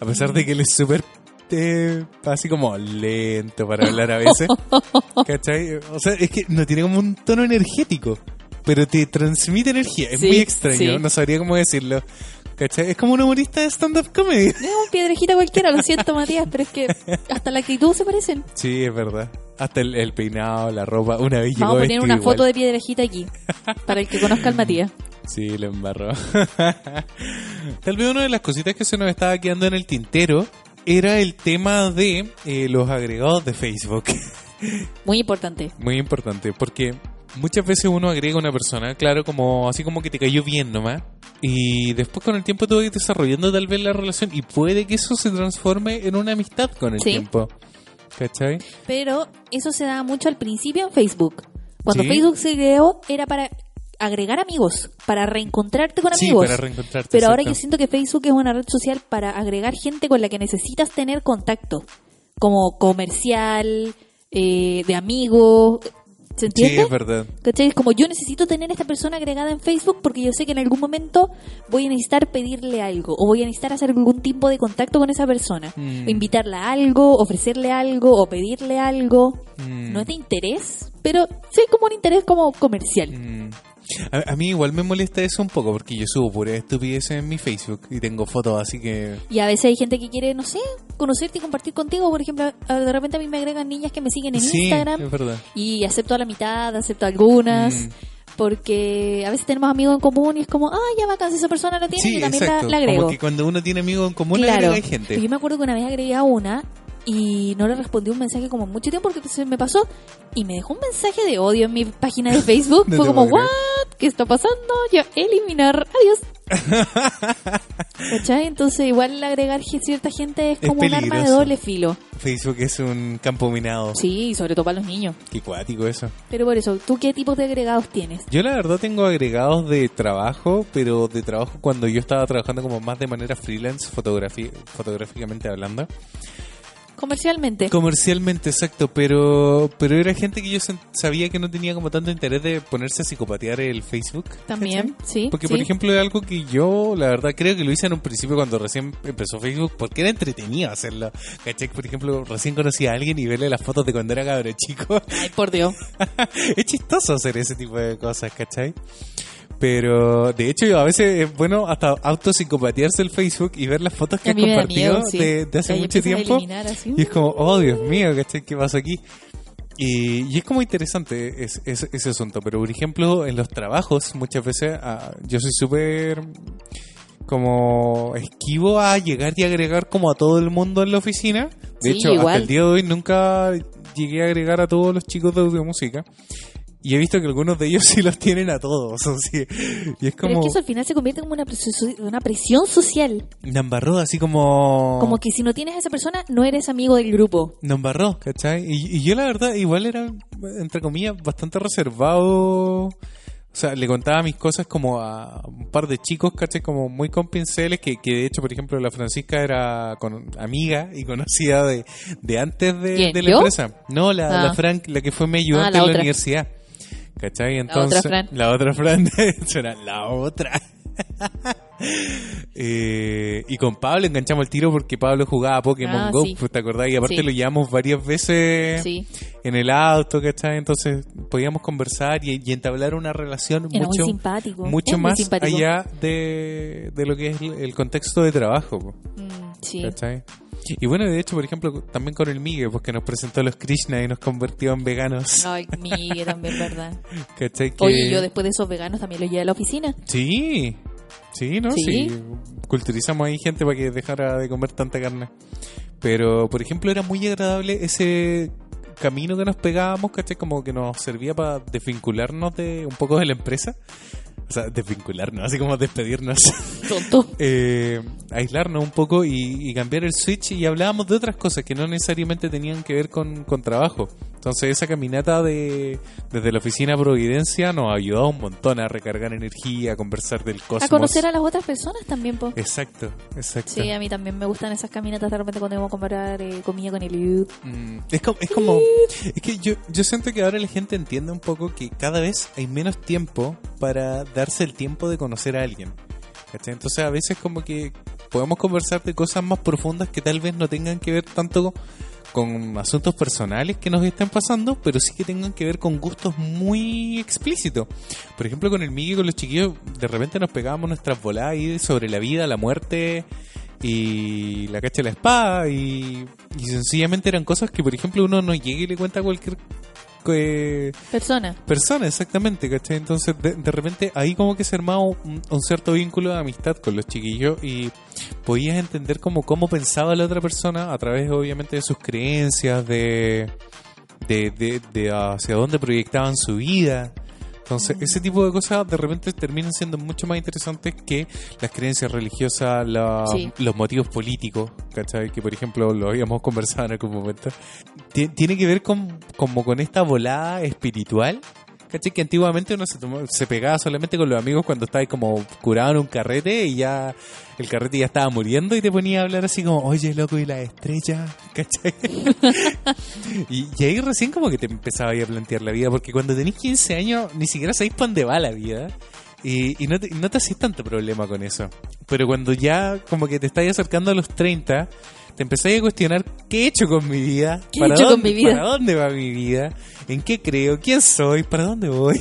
[0.00, 1.04] a pesar de que él es súper,
[1.50, 4.48] eh, así como lento para hablar a veces,
[5.26, 5.76] ¿cachai?
[5.92, 8.18] O sea, es que no tiene como un tono energético,
[8.64, 10.98] pero te transmite energía, es Sí, muy extraño, sí.
[10.98, 12.02] no sabría cómo decirlo.
[12.56, 12.90] ¿Cachai?
[12.90, 14.48] Es como un humorista de stand-up comedy.
[14.48, 16.86] Es un piedrejita cualquiera, lo siento, Matías, pero es que
[17.30, 18.44] hasta la actitud se parecen.
[18.54, 19.30] Sí, es verdad.
[19.58, 21.18] Hasta el, el peinado, la ropa.
[21.18, 22.22] Una vez Vamos a poner una igual.
[22.22, 23.26] foto de piedrejita aquí,
[23.86, 24.90] para el que conozca al Matías.
[25.24, 26.08] Sí, lo embarró.
[27.84, 30.46] Tal vez una de las cositas que se nos estaba quedando en el tintero
[30.84, 34.02] era el tema de eh, los agregados de Facebook.
[35.04, 35.70] Muy importante.
[35.78, 36.94] Muy importante, porque
[37.36, 40.72] muchas veces uno agrega a una persona, claro, como así como que te cayó bien
[40.72, 41.02] nomás,
[41.40, 44.94] y después con el tiempo tú vas desarrollando tal vez la relación y puede que
[44.94, 47.10] eso se transforme en una amistad con el Sí.
[47.10, 47.48] tiempo.
[48.18, 48.58] ¿Cachai?
[48.86, 51.42] Pero eso se da mucho al principio en Facebook.
[51.82, 52.08] Cuando Sí.
[52.10, 53.50] Facebook se creó era para
[53.98, 56.46] agregar amigos, para reencontrarte con Sí, amigos.
[56.46, 57.08] para reencontrarte.
[57.10, 60.28] Pero ahora yo siento que Facebook es una red social para agregar gente con la
[60.28, 61.84] que necesitas tener contacto,
[62.38, 63.94] como comercial,
[64.30, 65.80] eh, de amigo,
[66.36, 66.82] ¿se Sí, entiende?
[66.82, 67.26] es verdad.
[67.42, 67.68] ¿Cachai?
[67.68, 70.52] Es como yo necesito tener a esta persona agregada en Facebook porque yo sé que
[70.52, 71.28] en algún momento
[71.70, 75.10] voy a necesitar pedirle algo o voy a necesitar hacer algún tipo de contacto con
[75.10, 75.72] esa persona.
[75.76, 76.06] Mm.
[76.06, 79.32] O invitarla a algo, ofrecerle algo o pedirle algo.
[79.58, 79.92] Mm.
[79.92, 83.10] No es de interés, pero sí como un interés como comercial.
[83.10, 83.50] Mm.
[84.10, 87.28] A, a mí igual me molesta eso un poco porque yo subo pura estupidez en
[87.28, 89.16] mi Facebook y tengo fotos así que...
[89.30, 90.58] Y a veces hay gente que quiere, no sé,
[90.96, 92.10] conocerte y compartir contigo.
[92.10, 95.02] Por ejemplo, de repente a mí me agregan niñas que me siguen en sí, Instagram
[95.02, 95.36] es verdad.
[95.54, 97.74] y acepto a la mitad, acepto algunas.
[97.74, 97.88] Mm.
[98.36, 101.78] Porque a veces tenemos amigos en común y es como, ah, ya si esa persona
[101.78, 103.02] lo tiene, Sí, yo también la, la agrego.
[103.02, 104.68] Como que cuando uno tiene amigos en común, Claro.
[104.68, 105.20] agrega gente.
[105.20, 106.64] Yo me acuerdo que una vez agregué a una
[107.04, 109.86] y no le respondí un mensaje como mucho tiempo porque se me pasó
[110.34, 112.86] y me dejó un mensaje de odio en mi página de Facebook.
[112.92, 113.22] No Fue como.
[113.24, 113.46] ¿what?
[113.98, 114.74] ¿Qué está pasando?
[114.90, 115.86] Ya, eliminar.
[116.00, 116.18] Adiós.
[118.10, 118.46] ¿Cachai?
[118.46, 121.96] Entonces, igual agregar cierta gente es Es como un arma de doble filo.
[122.18, 123.94] Facebook es un campo minado.
[123.94, 125.14] Sí, sobre todo para los niños.
[125.30, 126.10] Qué cuático eso.
[126.30, 128.22] Pero por eso, ¿tú qué tipos de agregados tienes?
[128.30, 132.80] Yo la verdad tengo agregados de trabajo, pero de trabajo cuando yo estaba trabajando como
[132.80, 135.86] más de manera freelance, fotográficamente hablando.
[137.02, 137.68] Comercialmente.
[137.68, 140.60] Comercialmente, exacto, pero pero era gente que yo
[140.92, 144.26] sabía que no tenía como tanto interés de ponerse a psicopatear el Facebook.
[144.46, 145.26] También, sí.
[145.28, 145.52] Porque, sí.
[145.52, 148.36] por ejemplo, es algo que yo, la verdad, creo que lo hice en un principio
[148.36, 151.10] cuando recién empezó Facebook, porque era entretenido hacerlo.
[151.44, 151.66] ¿Cachai?
[151.66, 155.02] Por ejemplo, recién conocí a alguien y verle las fotos de cuando era cabrón chico.
[155.10, 155.74] Ay, por Dios.
[156.56, 158.74] es chistoso hacer ese tipo de cosas, ¿cachai?
[159.62, 164.20] Pero de hecho a veces es bueno hasta autopsicopatearse el Facebook y ver las fotos
[164.20, 165.18] que has compartido miedo, sí.
[165.18, 166.38] de, de hace mucho tiempo.
[166.96, 168.08] Y es como, oh Dios mío.
[168.44, 168.96] ¿Qué pasó aquí?
[169.78, 172.40] Y, y es como interesante es- es- ese asunto.
[172.40, 176.20] Pero por ejemplo, en los trabajos muchas veces ah, yo soy súper
[177.26, 181.50] como esquivo a llegar y agregar como a todo el mundo en la oficina.
[181.80, 182.40] De Sí, hecho, hasta igual.
[182.42, 183.52] el día de hoy nunca
[183.94, 186.04] llegué a agregar a todos los chicos de audiomúsica.
[186.84, 189.06] Y he visto que algunos de ellos sí los tienen a todos.
[189.06, 191.44] o sea, y es Pero es como que eso al final se convierte como una
[191.44, 193.24] presión, una presión social.
[193.44, 194.98] una embarró, así como...
[195.00, 197.54] Como que si no tienes a esa persona, no eres amigo del grupo.
[197.62, 198.64] Nos embarró, ¿cachai?
[198.66, 200.12] Y, y yo la verdad igual era,
[200.60, 202.88] entre comillas, bastante reservado.
[203.54, 206.62] O sea, le contaba mis cosas como a un par de chicos, ¿cachai?
[206.62, 210.88] Como muy con pinceles, que, que de hecho, por ejemplo, la Francisca era con, amiga
[210.94, 211.84] y conocida de,
[212.22, 213.36] de antes de, ¿Quién, de la yo?
[213.36, 213.74] empresa.
[213.90, 214.44] No, la, Ah.
[214.46, 216.00] la Frank, la que fue mi ayudante Ah, la en la otra.
[216.00, 216.48] universidad.
[217.22, 217.60] ¿Cachai?
[217.60, 218.12] otra Entonces.
[218.32, 219.06] La otra Fran.
[219.16, 220.60] Eso era la otra.
[222.54, 226.36] Eh, y con Pablo enganchamos el tiro porque Pablo jugaba a Pokémon Ah, Go, sí.
[226.50, 226.88] ¿te acordás?
[226.88, 227.22] Y aparte Sí.
[227.22, 229.04] lo llevamos varias veces Sí.
[229.42, 230.58] en el auto, ¿cachai?
[230.58, 234.64] Entonces podíamos conversar y, y entablar una relación Era mucho, simpático.
[234.66, 235.56] mucho más simpático.
[235.56, 238.94] allá de, de lo que es el el contexto de trabajo.
[239.16, 239.82] Mm, sí.
[239.82, 240.22] ¿Cachai?
[240.80, 243.44] Y bueno, de hecho, por ejemplo, también con el Migue, pues que nos presentó a
[243.44, 245.44] los Krishna y nos convirtió en veganos.
[245.46, 247.00] Ay, Migue también, ¿verdad?
[247.38, 247.70] ¿Cachai?
[247.72, 249.94] Que- Oye, yo después de esos veganos también los llevé a la oficina.
[250.06, 250.76] Sí,
[251.32, 251.70] sí, ¿no?
[251.72, 251.82] Sí.
[252.08, 252.22] Sí.
[252.68, 255.28] Culturizamos ahí gente para que dejara de comer tanta carne.
[256.00, 258.50] Pero, por ejemplo, era muy agradable ese
[259.00, 260.36] camino que nos pegábamos, ¿cachai?
[260.36, 263.76] Como que nos servía para desvincularnos de un poco de la empresa.
[264.48, 266.38] O sea, desvincularnos, así como despedirnos.
[266.88, 267.26] Tonto.
[267.38, 268.00] eh,
[268.32, 271.86] aislarnos un poco y, y cambiar el switch y hablábamos de otras cosas que no
[271.86, 274.08] necesariamente tenían que ver con, con trabajo.
[274.42, 276.00] Entonces esa caminata de,
[276.32, 280.82] desde la oficina Providencia nos ayudó un montón a recargar energía, a conversar del cosmos.
[280.82, 282.52] A conocer a las otras personas también, po.
[282.56, 283.70] Exacto, exacto.
[283.70, 286.60] Sí, a mí también me gustan esas caminatas de repente cuando vamos a comprar eh,
[286.64, 287.46] comida con el.
[287.62, 288.80] Mm, es como, es como
[289.32, 292.48] es que yo, yo siento que ahora la gente entiende un poco que cada vez
[292.56, 295.92] hay menos tiempo para darse el tiempo de conocer a alguien.
[296.52, 297.92] Entonces a veces como que
[298.32, 301.72] podemos conversar de cosas más profundas que tal vez no tengan que ver tanto
[302.32, 306.36] con asuntos personales que nos estén pasando, pero sí que tengan que ver con gustos
[306.38, 307.86] muy explícitos.
[308.36, 311.52] Por ejemplo, con el Miguel y con los chiquillos, de repente nos pegábamos nuestras voladas
[311.52, 313.24] ahí sobre la vida, la muerte
[313.82, 316.26] y la cacha de la espada y,
[316.58, 319.58] y sencillamente eran cosas que, por ejemplo, uno no llega y le cuenta a cualquier
[320.28, 321.54] eh, Persona.
[321.66, 322.98] persona, exactamente, ¿cachai?
[322.98, 326.76] Entonces, de, de repente, ahí como que se armaba un, un cierto vínculo de amistad
[326.76, 327.90] con los chiquillos y
[328.44, 333.50] podías entender como cómo pensaba la otra persona a través, obviamente, de sus creencias, de,
[334.28, 337.12] de, de, de hacia dónde proyectaban su vida.
[337.72, 341.26] Entonces, ese tipo de cosas de repente terminan siendo mucho más interesantes que
[341.60, 343.50] las creencias religiosas, la- Sí.
[343.58, 345.30] los motivos políticos, ¿cachai?
[345.30, 347.50] Que, por ejemplo, lo habíamos conversado en algún momento.
[348.12, 351.40] Ti- Tiene que ver con, como con esta volada espiritual,
[351.92, 352.10] ¿cachai?
[352.12, 355.44] Que antiguamente uno se, tomó- se pegaba solamente con los amigos cuando estaba ahí como
[355.60, 357.14] curado en un carrete y ya
[357.58, 360.46] el carrete ya estaba muriendo y te ponía a hablar así como, oye, loco, y
[360.46, 361.94] la estrella, ¿cachai?
[363.50, 366.54] y, y ahí recién como que te empezaba a plantear la vida, porque cuando tenés
[366.54, 368.88] 15 años ni siquiera sabéis para dónde va la vida.
[369.44, 371.68] Y, y no te, no te haces tanto problema con eso.
[372.06, 374.88] Pero cuando ya como que te estás acercando a los 30,
[375.42, 378.32] te empezáis a cuestionar qué he hecho con mi vida, ¿Qué he hecho con mi
[378.32, 378.52] vida?
[378.52, 379.70] para dónde va mi vida,
[380.06, 382.20] en qué creo, quién soy, para dónde voy.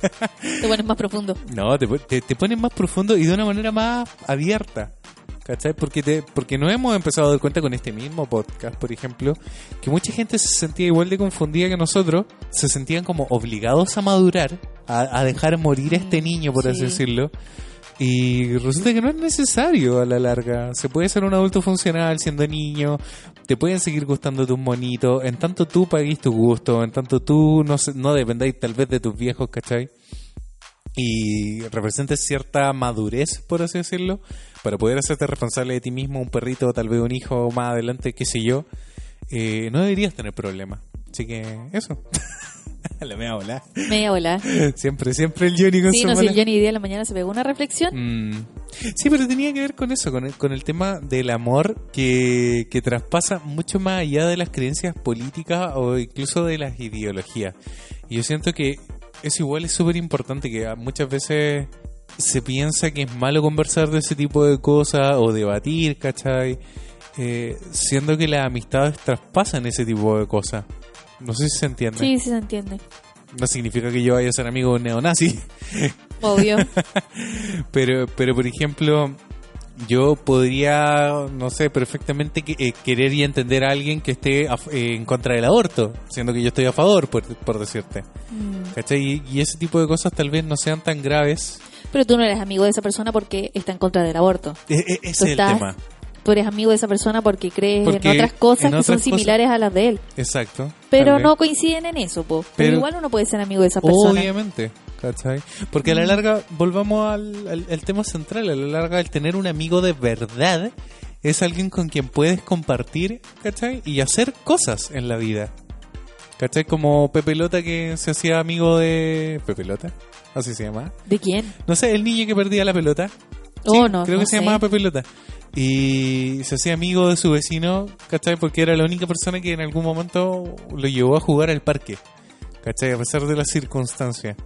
[0.40, 1.36] Te pones más profundo.
[1.54, 4.92] No, te, te, te pones más profundo y de una manera más abierta.
[5.44, 5.74] ¿Cachai?
[5.74, 9.34] Porque, te, porque nos hemos empezado a dar cuenta con este mismo podcast, por ejemplo,
[9.82, 14.00] que mucha gente se sentía igual de confundida que nosotros, se sentían como obligados a
[14.02, 16.84] madurar, a, a dejar morir a este Mm, niño, por así sí.
[16.84, 17.30] decirlo.
[17.98, 20.74] Y resulta que no es necesario a la larga.
[20.74, 22.98] Se puede ser un adulto funcional siendo niño,
[23.46, 27.62] te pueden seguir gustando tus monitos, en tanto tú pagues tu gusto, en tanto tú
[27.64, 29.88] no, no dependáis tal vez de tus viejos, ¿cachai?
[30.96, 34.20] y representes cierta madurez, por así decirlo,
[34.62, 38.12] para poder hacerte responsable de ti mismo, un perrito, tal vez un hijo más adelante,
[38.12, 38.64] qué sé yo,
[39.30, 40.80] eh, no deberías tener problemas.
[41.10, 42.02] Así que eso.
[43.00, 43.62] La mea bola.
[43.74, 44.40] Media.
[44.76, 46.32] Siempre, siempre el Johnny con Sí, su no sé, bola.
[46.32, 47.94] Johnny hoy día en la mañana se pegó una reflexión.
[47.94, 48.46] Mm.
[48.96, 52.66] Sí, pero tenía que ver con eso, con el, con el tema del amor que,
[52.70, 57.54] que traspasa mucho más allá de las creencias políticas o incluso de las ideologías.
[58.08, 58.76] Y yo siento que
[59.22, 61.66] eso igual es súper importante, que muchas veces
[62.18, 66.58] se piensa que es malo conversar de ese tipo de cosas o debatir, ¿cachai?
[67.16, 70.64] Eh, siendo que las amistades traspasan ese tipo de cosas.
[71.20, 71.98] No sé si se entiende.
[71.98, 72.78] Sí, sí se entiende.
[73.40, 75.38] No significa que yo vaya a ser amigo de un neonazi.
[76.20, 76.56] Obvio.
[77.72, 79.14] Pero, pero por ejemplo,
[79.88, 84.54] yo podría, no sé, perfectamente que- eh, querer y entender a alguien que esté a
[84.70, 88.02] eh, en contra del aborto, siendo que yo estoy a favor, por, por decirte.
[88.30, 88.72] Mm.
[88.74, 89.02] ¿Cachai?
[89.02, 91.60] Y, y ese tipo de cosas tal vez no sean tan graves.
[91.92, 94.54] Pero tú no eres amigo de esa persona porque está en contra del aborto.
[94.68, 95.76] E- e- ese Tú es el estás- tema.
[96.24, 98.86] Tú eres amigo de esa persona porque crees Porque en otras cosas en que otras
[98.86, 100.00] son cosas- similares a las de él.
[100.16, 100.72] Exacto.
[100.90, 102.42] Pero no coinciden en eso, po.
[102.42, 104.20] Pero, Pero- igual uno puede ser amigo de esa persona.
[104.20, 104.70] Obviamente,
[105.00, 105.40] ¿cachai?
[105.70, 109.36] Porque a la larga, volvamos al, al- al tema central, a la larga el tener
[109.36, 110.72] un amigo de verdad
[111.22, 113.82] es alguien con quien puedes compartir, ¿cachai?
[113.84, 115.52] Y hacer cosas en la vida.
[116.38, 116.64] ¿Cachai?
[116.64, 119.40] Como Pepe Lota que se hacía amigo de...
[119.46, 119.92] ¿Pepe Lota?
[120.34, 120.92] Así se llama.
[121.06, 121.52] ¿De quién?
[121.66, 123.08] No sé, el niño que perdía la pelota.
[123.66, 124.04] Oh, Sí, no.
[124.04, 125.02] Creo no que se llamaba Pepe Lota.
[125.56, 128.36] Y se hacía amigo de su vecino, ¿cachai?
[128.36, 131.96] Porque era la única persona que en algún momento lo llevó a jugar al parque,
[132.62, 132.92] ¿cachai?
[132.92, 134.36] A pesar de las circunstancias.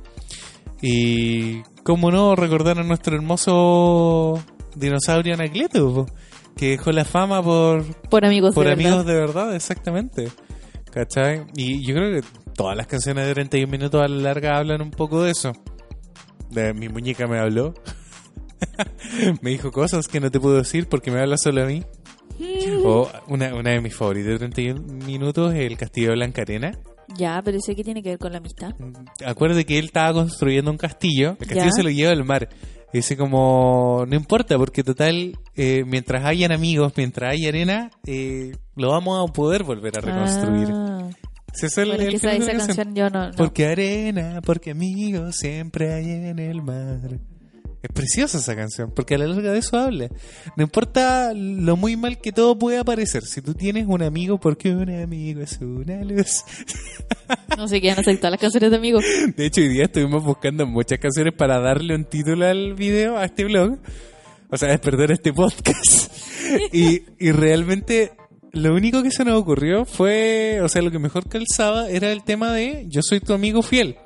[0.83, 4.43] Y, ¿cómo no recordar a nuestro hermoso
[4.77, 6.07] dinosaurio Anacleto?
[6.57, 9.13] Que dejó la fama por, Por amigos por de amigos verdad.
[9.13, 10.29] de verdad, exactamente.
[10.93, 11.47] ¿cachai?
[11.55, 14.91] Y yo creo que todas las canciones de 31 minutos a la larga hablan un
[14.91, 15.53] poco de eso.
[16.51, 17.75] De mi muñeca me habló.
[19.43, 21.83] me dijo cosas que no te puedo decir porque me habla solo a mí.
[22.85, 26.79] O una, una de mis favoritas de 31 minutos es el Castillo de Blanca Arena.
[27.16, 28.74] Ya, pero sé que tiene que ver con la amistad.
[29.24, 31.31] Acuérdate que él estaba construyendo un castillo.
[31.41, 31.72] El castillo Ya.
[31.72, 32.49] se lo lleva al mar.
[32.93, 38.53] Y dice como, no importa, porque total, eh, mientras hayan amigos, mientras haya arena, eh,
[38.76, 40.68] lo vamos a poder volver a reconstruir.
[40.70, 41.09] Ah,
[41.61, 42.57] es el, el esa canción.
[42.59, 43.29] canción yo no.
[43.31, 43.35] no.
[43.37, 47.01] Porque arena, porque amigos siempre hay en el mar.
[47.89, 50.09] Es preciosa esa canción, porque a la larga de eso habla.
[50.57, 54.70] No importa lo muy mal que todo pueda parecer, si tú tienes un amigo, porque
[54.70, 56.45] un amigo es una luz.
[57.57, 59.05] No sé qué van a hacer todas las canciones de amigos.
[59.36, 63.24] De hecho, hoy día estuvimos buscando muchas canciones para darle un título al video, a
[63.24, 63.78] este blog.
[64.49, 66.12] O sea, es perder este podcast.
[66.72, 68.12] y, y realmente
[68.53, 72.24] lo único que se nos ocurrió fue, o sea, lo que mejor calzaba era el
[72.24, 73.97] tema de yo soy tu amigo fiel.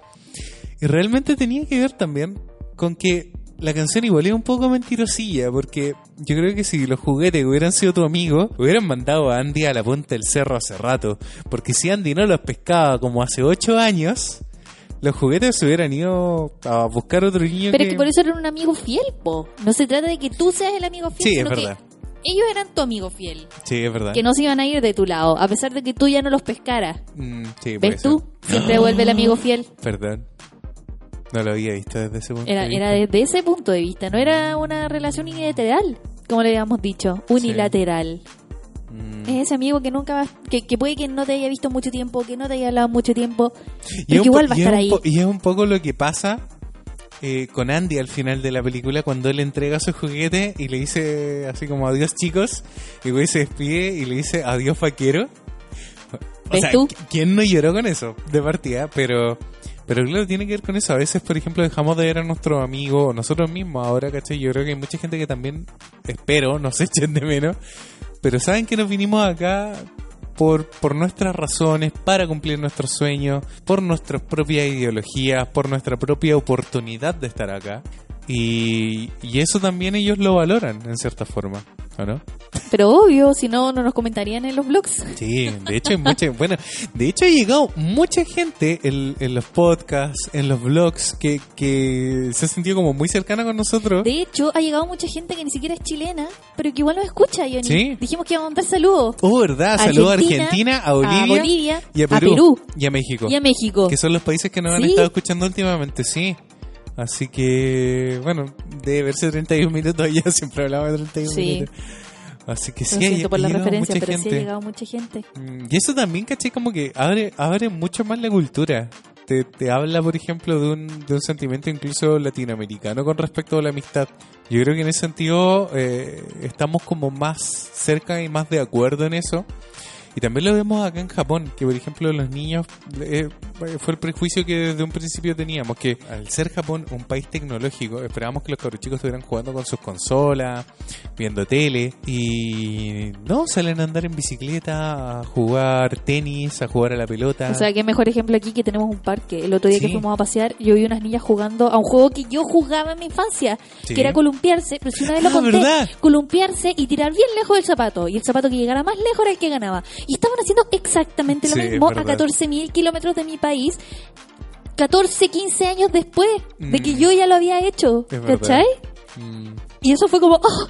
[0.81, 2.41] Y realmente tenía que ver también
[2.77, 3.33] con que
[3.63, 7.73] la canción igual es un poco mentirosilla, porque yo creo que si los juguetes hubieran
[7.73, 11.19] sido tu amigo, hubieran mandado a Andy a la punta del cerro hace rato.
[11.49, 14.41] Porque si Andy no los pescaba como hace ocho años,
[15.01, 17.85] los juguetes se hubieran ido a buscar otro niño Pero que...
[17.85, 19.49] es que por eso era un amigo fiel, po.
[19.65, 21.79] No se trata de que tú seas el amigo fiel, Sí, es sino que verdad.
[22.25, 23.47] ellos eran tu amigo fiel.
[23.65, 24.13] Sí, es verdad.
[24.15, 26.23] Que no se iban a ir de tu lado, a pesar de que tú ya
[26.23, 27.01] no los pescaras.
[27.17, 28.23] Mm, sí, ¿Ves tú?
[28.47, 29.67] Siempre vuelve el amigo fiel.
[29.83, 30.27] Perdón.
[31.33, 32.85] No lo había visto desde ese punto Era, de vista.
[32.85, 37.23] era desde ese punto de vista, no era una relación unilateral, como le habíamos dicho,
[37.29, 38.23] unilateral.
[38.91, 39.23] Mm.
[39.29, 41.91] Es ese amigo que nunca va, que, que puede que no te haya visto mucho
[41.91, 43.53] tiempo, que no te haya hablado mucho tiempo,
[44.07, 44.91] Y que igual va a estar ahí.
[45.05, 46.47] Y es un poco lo que pasa
[47.23, 50.79] eh, con Andy al final de la película cuando él entrega su juguete y le
[50.81, 52.65] dice así como adiós chicos
[53.05, 55.29] y güey se despide y le dice adiós vaquero.
[56.51, 56.87] O ¿Ves sea, tú?
[56.89, 58.91] ¿qui- ¿quién no lloró con eso de partida?
[58.93, 59.39] Pero
[59.87, 60.93] pero claro, tiene que ver con eso.
[60.93, 64.39] A veces, por ejemplo, dejamos de ver a nuestro amigo o nosotros mismos ahora, ¿cachai?
[64.39, 65.67] Yo creo que hay mucha gente que también,
[66.07, 67.57] espero, nos echen de menos.
[68.21, 69.75] Pero saben que nos vinimos acá
[70.37, 76.37] por, por nuestras razones, para cumplir nuestros sueños, por nuestras propias ideologías, por nuestra propia
[76.37, 77.83] oportunidad de estar acá.
[78.29, 81.65] Y, y eso también ellos lo valoran, en cierta forma,
[81.99, 82.21] ¿o no?
[82.71, 85.05] Pero obvio, si no, no nos comentarían en los blogs.
[85.17, 86.57] Sí, de hecho hay mucha, bueno,
[86.95, 92.31] de hecho ha llegado mucha gente en, en los podcasts, en los blogs, que, que
[92.35, 94.05] se ha sentido como muy cercana con nosotros.
[94.05, 96.27] De hecho, ha llegado mucha gente que ni siquiera es chilena,
[96.57, 97.63] pero que igual nos escucha, Johnny.
[97.63, 97.97] Sí.
[98.01, 99.17] Dijimos que íbamos a mandar saludos.
[99.21, 102.59] Oh, verdad, saludos a Argentina, a Bolivia, a Bolivia, y a a Perú, Perú.
[102.77, 103.27] y a México.
[103.31, 103.89] Y a México.
[103.89, 104.89] que son los países que nos han Sí.
[104.91, 106.37] estado escuchando últimamente, sí.
[106.97, 111.41] Así que, bueno, debe verse 31 minutos ya, siempre hablamos de 31 Sí.
[111.43, 111.75] minutos.
[112.47, 114.61] Así que sí, Lo ha- siento por la llegado referencia, mucha pero sí ha llegado
[114.61, 115.25] mucha gente.
[115.37, 118.91] Mm, Y eso también, caché, como que abre, abre mucho más la cultura.
[119.27, 123.63] Te, te habla, por ejemplo, de un, de un sentimiento incluso latinoamericano con respecto a
[123.63, 124.09] la amistad.
[124.51, 129.07] Yo creo que en ese sentido eh, estamos como más cerca y más de acuerdo
[129.07, 129.47] en eso.
[130.17, 132.67] Y también lo vemos acá en Japón, que por ejemplo los niños,
[133.01, 133.29] eh,
[133.79, 138.03] fue el prejuicio que desde un principio teníamos, que al ser Japón un país tecnológico,
[138.03, 140.65] esperábamos que los cabros chicos estuvieran jugando con sus consolas,
[141.17, 146.97] viendo tele, y no, salen a andar en bicicleta, a jugar tenis, a jugar a
[146.97, 147.51] la pelota.
[147.51, 149.45] O sea, qué mejor ejemplo aquí que tenemos un parque.
[149.45, 149.87] El otro día Sí.
[149.87, 152.93] que fuimos a pasear, yo vi unas niñas jugando a un juego que yo jugaba
[152.93, 153.95] en mi infancia, Sí.
[153.95, 155.91] que era columpiarse, pero si una vez lo Ah, conté, ¿verdad?
[156.01, 159.31] columpiarse y tirar bien lejos del zapato, y el zapato que llegara más lejos era
[159.31, 159.83] el que ganaba.
[160.07, 162.17] Y estaban haciendo exactamente lo Sí, mismo a verdad.
[162.19, 163.52] 14.000 kilómetros de mi país,
[164.77, 166.29] 14, 15 años después
[166.59, 166.99] de que Mm.
[166.99, 168.21] yo ya lo había hecho, Es.
[168.21, 168.65] ¿cachai?
[169.17, 169.55] Mm.
[169.83, 170.67] Y eso fue como, ¡oh!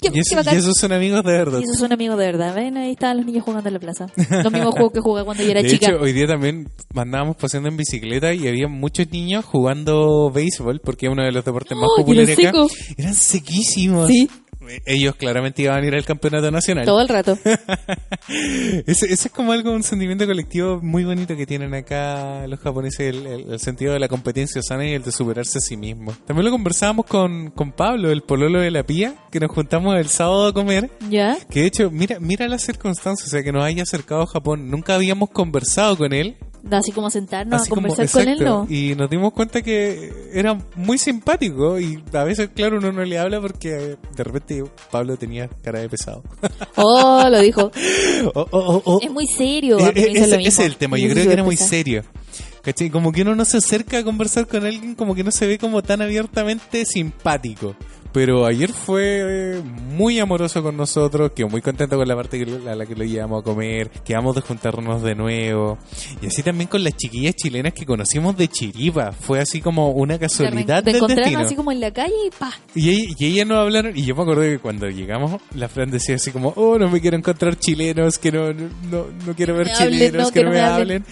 [0.00, 0.54] ¡Qué, Y, qué eso- bacán!
[0.54, 1.60] y esos son amigos de verdad.
[1.60, 2.78] Y esos son amigos de verdad, ¿ven?
[2.78, 4.06] Ahí estaban los niños jugando en la plaza.
[4.16, 5.90] Los mismos juegos que jugaba cuando yo era de chica.
[5.90, 11.06] hecho, hoy día también andábamos paseando en bicicleta y había muchos niños jugando béisbol, porque
[11.06, 12.52] es uno de los deportes más ¡Oh, y populares acá.
[12.96, 14.06] Eran sequísimos.
[14.08, 14.30] Sí.
[14.86, 16.84] Ellos claramente iban a ir al campeonato nacional.
[16.84, 17.38] Todo el rato.
[18.86, 23.00] Ese, ese es como algo, un sentimiento colectivo muy bonito que tienen acá los japoneses,
[23.14, 26.12] el, el- el sentido de la competencia sana y el de superarse a sí mismo.
[26.26, 30.08] También lo conversábamos con, con Pablo, el pololo de la pía, que nos juntamos el
[30.08, 30.90] sábado a comer.
[31.08, 31.36] ¿Ya?
[31.50, 34.70] Que de hecho, mira, mira las circunstancias, o sea, que nos haya acercado a Japón.
[34.70, 36.36] Nunca habíamos conversado con él.
[36.70, 38.66] Así como sentarnos así a como- conversar con él, no.
[38.68, 43.18] Y nos dimos cuenta que era muy simpático y a veces, claro, uno no le
[43.18, 46.22] habla porque de repente Pablo tenía cara de pesado.
[46.76, 47.70] Oh, lo dijo.
[48.34, 49.00] Oh, oh, oh, oh.
[49.02, 49.78] Es muy serio.
[49.78, 52.02] Eh, eh, dicen ese, es el tema, yo creo que era muy serio.
[52.62, 52.90] ¿Cachai?
[52.90, 55.58] Como que uno no se acerca a conversar con alguien como que no se ve
[55.58, 57.74] como tan abiertamente simpático.
[58.12, 59.20] Pero ayer fue
[59.58, 62.96] eh, muy amoroso con nosotros, quedó muy contento con la parte que- a la que
[62.96, 65.78] lo llevamos a comer, quedamos de juntarnos de nuevo.
[66.20, 69.12] Y así también con las chiquillas chilenas que conocimos de Chiripa.
[69.12, 71.40] Fue así como una casualidad Te encontraron destino.
[71.46, 72.52] así como en la calle y pa.
[72.74, 75.90] Y, ella- y ellas nos hablaron, y yo me acuerdo que cuando llegamos, la Fran
[75.92, 79.70] decía así como, oh, no me quiero encontrar chilenos, que no, no, no quiero ver
[79.70, 81.02] hablen, chilenos, no, que, no me hablen.
[81.02, 81.04] hablen.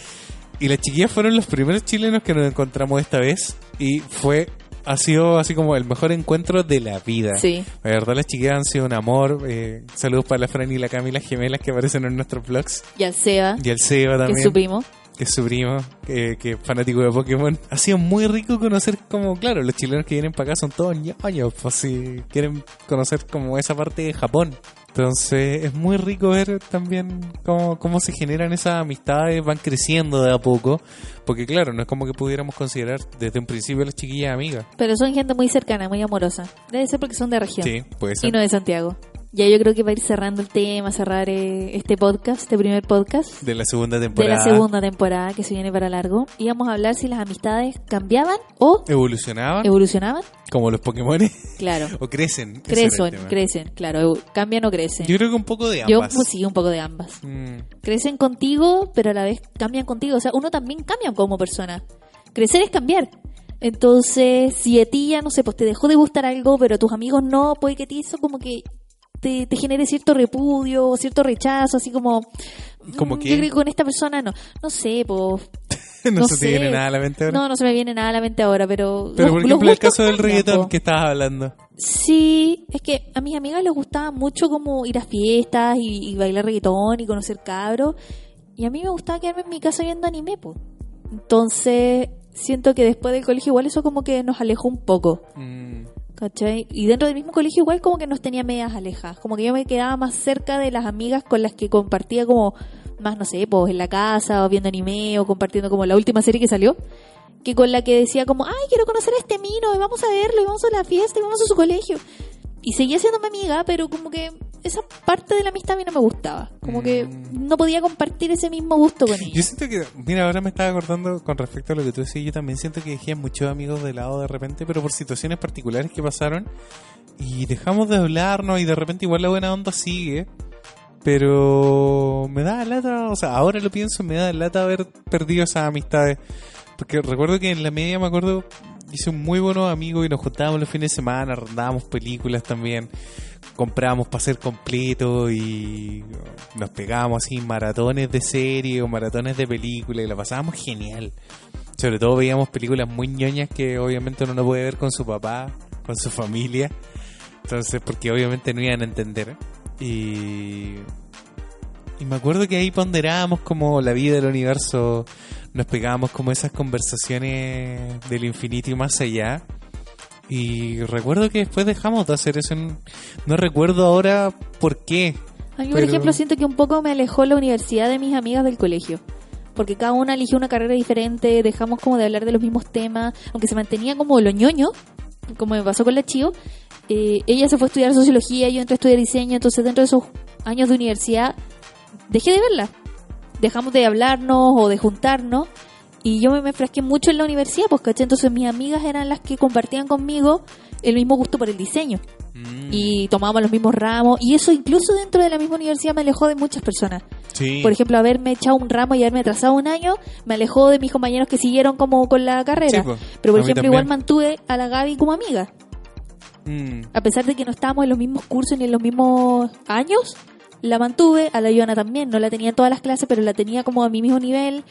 [0.59, 4.49] Y las chiquillas fueron los primeros chilenos que nos encontramos esta vez, y fue,
[4.89, 7.37] ha sido así como el mejor encuentro de la vida.
[7.39, 7.65] Sí.
[7.83, 9.45] La verdad, las chiquillas han sido un amor.
[9.49, 12.83] eh, saludos para la Fran y la Camila gemelas que aparecen en nuestros vlogs.
[12.99, 14.85] Y al Seba, Y el Seba que también es su primo.
[15.17, 15.77] que es su primo,
[16.07, 17.59] que, que es fanático de Pokémon.
[17.71, 20.97] Ha sido muy rico conocer como, claro, los chilenos que vienen para acá son todos
[20.97, 24.55] ñoños, pues si quieren conocer como esa parte de Japón.
[24.99, 30.33] Entonces es muy rico ver también cómo, cómo se generan esas amistades, van creciendo de
[30.33, 30.81] a poco,
[31.25, 34.67] porque claro, no es como que pudiéramos considerar desde un principio a las chiquillas amigas.
[34.77, 36.49] Pero son gente muy cercana, muy amorosa.
[36.73, 37.65] Debe ser porque son de región.
[37.65, 38.29] Sí, puede ser.
[38.29, 38.97] Y no de Santiago.
[39.31, 42.83] Ya yo creo que para ir cerrando el tema, cerrar eh, este podcast, este primer
[42.87, 44.37] podcast De la segunda de temporada.
[44.37, 48.39] la segunda temporada que se viene para largo, íbamos a hablar si las amistades cambiaban
[48.59, 50.23] o Evolucionaban evolucionaban.
[50.51, 51.21] como los Pokémon
[51.59, 51.89] Claro.
[52.01, 52.63] o crecen.
[52.63, 55.07] Crecen, crecen, claro, cambian o crecen.
[55.07, 56.15] Yo creo que un poco de Yo ambas.
[56.15, 57.23] pues, sí, un poco de ambas.
[57.23, 57.81] Mm.
[57.83, 60.17] Crecen contigo, pero a la vez cambian contigo.
[60.17, 61.85] O sea, uno también cambia como persona.
[62.33, 63.11] Crecer es cambiar.
[63.61, 66.79] Entonces, si a ti ya, no sé, pues te dejó de gustar algo, pero a
[66.79, 68.63] tus amigos no, puede que a ti eso como que
[69.21, 72.21] te, te genere cierto repudio, o cierto rechazo, así como...
[72.97, 73.29] ¿Cómo mm, qué?
[73.31, 74.33] Yo creo que con esta persona no.
[74.63, 75.51] No sé, pues...
[76.05, 77.39] no, No se te viene nada a la mente ahora.
[77.39, 79.13] No, no se me viene nada a la mente ahora, pero...
[79.17, 80.69] Pero los- por ejemplo, el caso del reggaetón po.
[80.69, 81.55] que estabas hablando.
[81.77, 86.17] Sí, es que a mis amigas les gustaba mucho como ir a fiestas y, y
[86.17, 87.95] bailar reggaetón y conocer cabros.
[88.57, 90.55] Y a mí me gustaba quedarme en mi casa viendo anime, po.
[91.13, 95.85] Entonces, siento que después del colegio igual eso como que nos alejó un poco, Mm,
[96.19, 96.67] ¿cachai?
[96.71, 99.21] Y dentro del mismo colegio igual como que nos tenía medias alejadas.
[99.21, 102.55] Como que yo me quedaba más cerca de las amigas con las que compartía como
[102.99, 106.21] más, no sé, pues en la casa o viendo anime o compartiendo como la última
[106.21, 106.77] serie que salió.
[107.45, 110.09] Que con la que decía como, ay, quiero conocer a este mino y vamos a
[110.09, 111.99] verlo y vamos a la fiesta y vamos a su colegio.
[112.63, 114.33] Y seguía siendo mi amiga, pero como que
[114.69, 116.51] esa parte de la amistad a mí no me gustaba.
[116.61, 117.47] Como que Mm.
[117.49, 119.43] no podía compartir ese mismo gusto con Yo ella.
[119.43, 122.33] siento que, mira, ahora me estaba acordando con respecto a lo que tú decías, yo
[122.33, 125.91] también siento que dejé a muchos amigos de lado de repente, pero por situaciones particulares
[125.93, 126.47] que pasaron
[127.19, 130.27] y dejamos de hablarnos y de repente igual la buena onda sigue,
[131.05, 135.65] pero me da lata, o sea, ahora lo pienso, me da lata haber perdido esas
[135.67, 136.19] amistades,
[136.77, 138.45] porque recuerdo que en la media me acuerdo
[138.93, 142.89] hice un muy buenos amigos y nos juntábamos los fines de semana, arrendábamos películas también,
[143.57, 146.05] comprábamos para ser completo y
[146.55, 151.13] nos pegábamos así maratones de serie o maratones de películas y la pasábamos genial.
[151.77, 155.47] Sobre todo veíamos películas muy ñoñas que obviamente uno no puede ver con su papá,
[155.87, 156.71] con su familia.
[157.45, 159.37] Entonces, porque obviamente no iban a entender.
[159.79, 160.75] Y,
[162.01, 165.07] y me acuerdo que ahí ponderábamos como la vida del universo,
[165.53, 169.43] nos pegábamos como esas conversaciones del infinito y más allá.
[170.29, 172.55] Y recuerdo que después dejamos de hacer eso.
[172.55, 172.79] en-
[173.27, 175.15] No recuerdo ahora por qué.
[175.57, 178.45] A mí, por ejemplo, siento que un poco me alejó la universidad de mis amigas
[178.45, 179.01] del colegio.
[179.55, 183.15] Porque cada una eligió una carrera diferente, dejamos como de hablar de los mismos temas,
[183.33, 184.69] aunque se mantenía como lo ñoño,
[185.37, 186.33] como me pasó con la Chio.
[186.91, 189.87] eh, ella se fue a estudiar sociología, yo entré a estudiar diseño, entonces dentro de
[189.87, 190.05] esos
[190.47, 191.35] años de universidad
[192.09, 192.69] dejé de verla.
[193.41, 195.49] Dejamos de hablarnos o de juntarnos
[196.03, 198.05] y yo me, me frasqué mucho en la universidad, pues, ¿cachai?
[198.05, 200.43] Entonces mis amigas eran las que compartían conmigo
[200.83, 201.99] el mismo gusto por el diseño
[202.39, 206.03] Mm, y tomábamos los mismos ramos y eso incluso dentro de la misma universidad me
[206.03, 207.03] alejó de muchas personas.
[207.33, 207.61] sí.
[207.63, 210.93] Por ejemplo, haberme echado un ramo y haberme atrasado un año me alejó de mis
[210.93, 212.83] compañeros que siguieron como con la carrera.
[212.83, 212.97] Sí, po.
[213.21, 215.53] Pero por A ejemplo, igual mantuve a la Gaby como amiga.
[216.45, 219.51] Mm, A pesar de que no estábamos en los mismos cursos ni en los mismos
[219.67, 220.17] años,
[220.63, 221.31] la mantuve.
[221.33, 223.85] A la Joana también, no la tenía en todas las clases, pero la tenía como
[223.85, 224.65] a mi mismo nivel.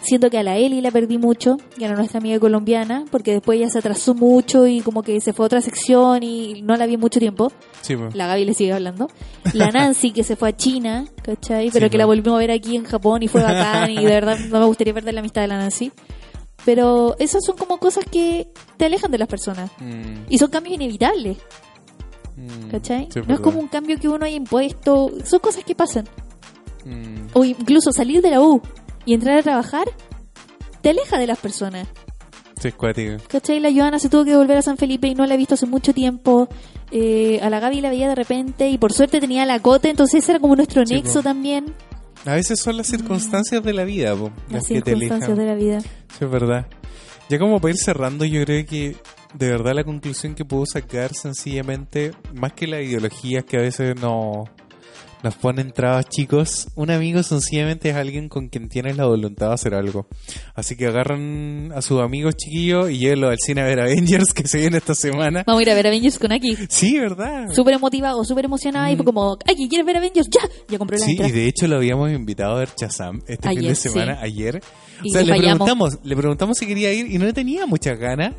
[0.00, 3.58] Siento que a la Eli la perdí mucho, que era nuestra amiga colombiana, porque después
[3.58, 6.86] ella se atrasó mucho y como que se fue a otra sección y no la
[6.86, 7.50] vi mucho tiempo.
[7.80, 8.08] sí, po.
[8.14, 9.08] La Gaby le sigue hablando.
[9.54, 11.70] La Nancy, que se fue a China, ¿cachai?
[11.72, 12.08] Pero Sí, que la ¿no?
[12.08, 14.94] volvimos a ver aquí en Japón y fue bacán y de verdad no me gustaría
[14.94, 15.90] perder la amistad de la Nancy.
[16.64, 19.70] Pero esas son como cosas que te alejan de las personas.
[19.80, 21.38] Mm, Y son cambios inevitables,
[22.38, 23.08] mm, ¿cachai?
[23.12, 25.10] sí, no es como un cambio que uno haya impuesto.
[25.24, 26.08] Son cosas que pasan.
[26.84, 28.60] Mm, O incluso salir de la U
[29.04, 29.86] y entrar a trabajar
[30.80, 31.86] te aleja de las personas.
[32.60, 33.16] sí, es cuático.
[33.28, 33.60] ¿Cachai?
[33.60, 35.66] La Joana se tuvo que volver a San Felipe y no la he visto hace
[35.66, 36.48] mucho tiempo.
[36.90, 40.22] Eh, a la Gaby la veía de repente y por suerte tenía la cote, entonces
[40.22, 41.22] ese era como nuestro Sí, nexo po.
[41.22, 41.74] también.
[42.24, 45.36] A veces son las circunstancias de la vida, po, Las las que te circunstancias alejan.
[45.38, 45.80] de la vida.
[45.80, 46.66] Sí, es verdad.
[47.28, 48.96] Ya como para ir cerrando, yo creo que
[49.34, 53.94] de verdad la conclusión que puedo sacar sencillamente, más que las ideologías que a veces
[54.00, 54.44] no,
[55.22, 59.54] nos ponen trabas chicos, un amigo sencillamente es alguien con quien tienes la voluntad de
[59.54, 60.06] hacer algo.
[60.54, 64.46] Así que agarran a sus amigos chiquillos y llévenlo al cine a ver Avengers que
[64.48, 65.42] se viene esta semana.
[65.46, 66.56] Vamos a ir a ver Avengers con Aki.
[66.68, 67.48] Sí, ¿verdad?
[67.52, 70.28] Súper emotivado, súper emocionada y fue como, Aki, ¿quieres ver Avengers?
[70.30, 71.30] Ya, ya compré la Sí, entrada.
[71.30, 74.20] y de hecho lo habíamos invitado a ver Chazam este fin Ayer, de semana, sí.
[74.24, 74.62] ayer.
[75.02, 77.98] Y o sea, le le preguntamos, le preguntamos si quería ir y no tenía muchas
[77.98, 78.34] ganas.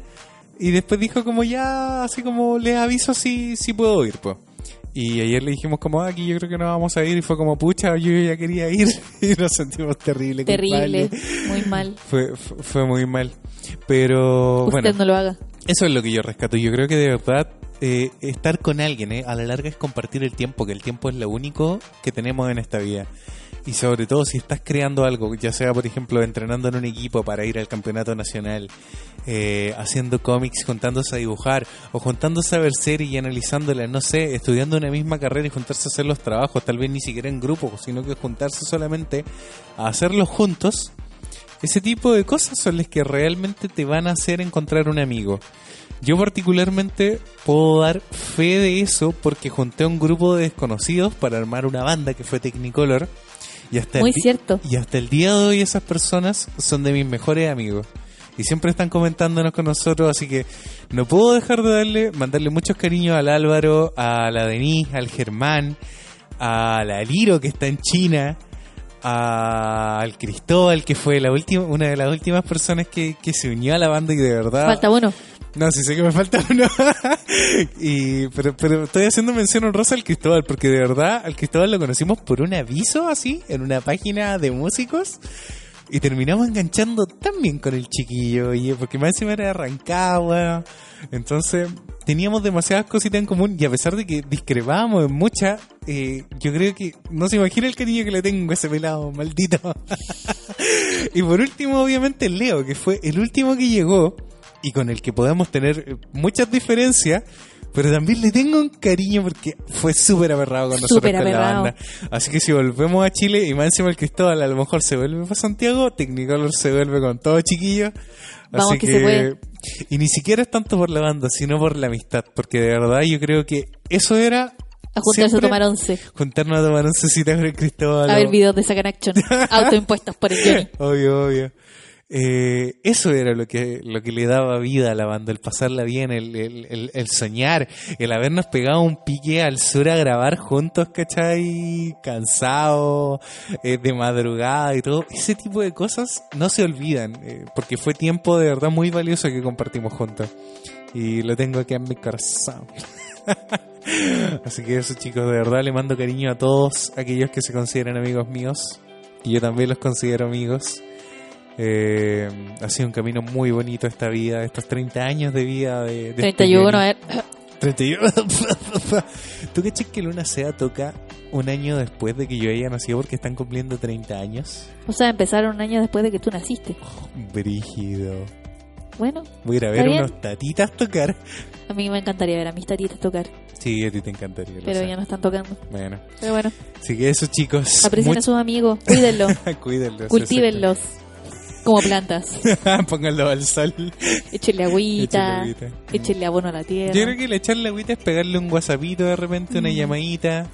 [0.60, 4.36] Y después dijo como ya, así como les aviso si, si puedo ir, pues.
[4.93, 7.18] Y ayer le dijimos como, "Ah, aquí yo creo que no vamos a ir.
[7.18, 8.88] Y fue como, pucha, yo ya quería ir.
[9.22, 10.43] y nos sentimos terrible.
[10.43, 11.10] Terrible,
[11.47, 11.95] muy mal.
[12.10, 13.32] Fue, fue, fue muy mal.
[13.88, 15.38] Pero Usted bueno, no lo haga.
[15.68, 16.57] eso es lo que yo rescato.
[16.57, 17.49] Yo creo que de verdad
[17.82, 21.10] eh, estar con alguien eh, a la larga es compartir el tiempo, que el tiempo
[21.10, 23.05] es lo único que tenemos en esta vida.
[23.66, 27.24] Y sobre todo si estás creando algo, ya sea por ejemplo entrenando en un equipo
[27.24, 28.68] para ir al campeonato nacional,
[29.28, 34.34] eh, haciendo cómics, juntándose a dibujar, o juntándose a ver series y analizándolas, no sé,
[34.34, 37.39] estudiando una misma carrera y juntarse a hacer los trabajos, tal vez ni siquiera en
[37.39, 39.24] grupo, sino que juntarse solamente
[39.78, 40.93] a hacerlos juntos,
[41.62, 45.39] ese tipo de cosas son las que realmente te van a hacer encontrar un amigo.
[46.01, 51.38] Yo particularmente puedo dar fe de eso porque junté a un grupo de desconocidos para
[51.38, 53.10] armar una banda que fue Technicolor.
[53.72, 54.59] Y hasta, Muy el cierto.
[54.70, 57.86] y hasta el día de hoy esas personas son de mis mejores amigos.
[58.38, 60.45] Y siempre están comentándonos con nosotros, así que
[60.91, 65.76] no puedo dejar de darle, mandarle muchos cariños al Álvaro, a la Denise, al Germán,
[66.39, 68.38] a la Liro que está en China,
[69.03, 73.49] a- al Cristóbal que fue la última, una de las últimas personas que, que se
[73.49, 75.13] unió a la banda y de verdad Falta uno.
[75.56, 76.66] No, sí sé que me falta uno.
[77.80, 81.80] y, pero, pero estoy haciendo mención honrosa al Cristóbal, porque de verdad al Cristóbal lo
[81.80, 85.20] conocimos por un aviso así, en una página de músicos.
[85.91, 90.64] Y terminamos enganchando tan bien con el chiquillo, oye, porque más encima era Rancagua.
[91.12, 91.68] Entonces,
[92.06, 96.54] teníamos demasiadas cositas en común y a pesar de que discrepábamos en muchas, eh, yo
[96.54, 99.58] creo que no se imagina el cariño que le tengo a ese pelado, maldito.
[101.16, 104.16] y por último, obviamente, Leo, que fue el último que llegó
[104.62, 107.24] y con el que podemos tener eh, muchas diferencias,
[107.74, 111.76] pero también le tengo un cariño porque fue súper aberrado con nosotros con la banda.
[112.12, 114.97] Así que si volvemos a Chile y más encima el Cristóbal a lo mejor se
[114.97, 117.91] vuelve para Santiago, Technicolor se vuelve con todo chiquillo.
[118.51, 119.39] Vamos Así que se puede.
[119.89, 123.01] Y ni siquiera es tanto por la banda, sino por la amistad, porque de verdad
[123.01, 124.55] yo creo que eso era
[124.95, 125.99] A juntarse a tomar once.
[126.16, 128.10] juntarnos a tomar un cecita con el Cristóbal.
[128.10, 129.16] A ver videos de Sacan Action.
[129.51, 130.68] Autoimpuestos por el Johnny.
[130.80, 131.51] Obvio, obvio.
[132.12, 135.84] Eh, eso era lo que, lo que le daba vida a la banda, el pasarla
[135.84, 137.68] bien, el, el, el- soñar,
[137.99, 141.95] el habernos pegado un pique al sur a grabar juntos, ¿cachai?
[142.01, 143.20] Cansados,
[143.64, 145.05] eh, de madrugada y todo.
[145.12, 149.28] Ese tipo de cosas no se olvidan, eh, porque fue tiempo de verdad muy valioso
[149.30, 150.30] que compartimos juntos.
[150.95, 152.66] Y lo tengo aquí en mi corazón.
[154.45, 157.97] Así que eso chicos, de verdad le mando cariño a todos aquellos que se consideran
[157.97, 158.82] amigos míos.
[159.24, 160.82] Y yo también los considero amigos.
[161.62, 162.30] Eh,
[162.62, 166.14] ha sido un camino muy bonito esta vida, estos 30 años de vida de...
[166.14, 166.78] de este 31, a Johnny.
[166.86, 166.97] ver.
[167.60, 168.01] 31.
[169.53, 170.93] ¿Tú crees que Luna Sea toca
[171.34, 174.70] un año después de que yo haya nacido porque están cumpliendo 30 años?
[174.88, 176.78] O sea, empezaron un año después de que tú naciste.
[177.34, 178.14] Brígido.
[178.97, 179.99] Bueno, Voy a ir a ver bien.
[179.99, 181.16] unos tatitas tocar.
[181.70, 184.60] a mí me encantaría ver a mis tatitas tocar, Sí, a ti te encantaría.
[184.64, 185.57] pero ya no están tocando.
[185.72, 186.51] Bueno, Pero bueno,
[186.82, 187.84] así que eso chicos.
[187.86, 190.07] aprecien a sus amigos, cuídenlos, Cuídenlos.
[190.10, 190.80] cultívenlos
[191.64, 192.39] como plantas.
[192.88, 193.74] Pónganlo al sol.
[193.78, 195.45] Échenle Échenle agüita,
[195.93, 196.93] échenle abono a la tierra.
[196.93, 199.74] Yo creo que el echarle agüita es pegarle un whatsappito de repente, una Mm.
[199.76, 200.47] llamadita,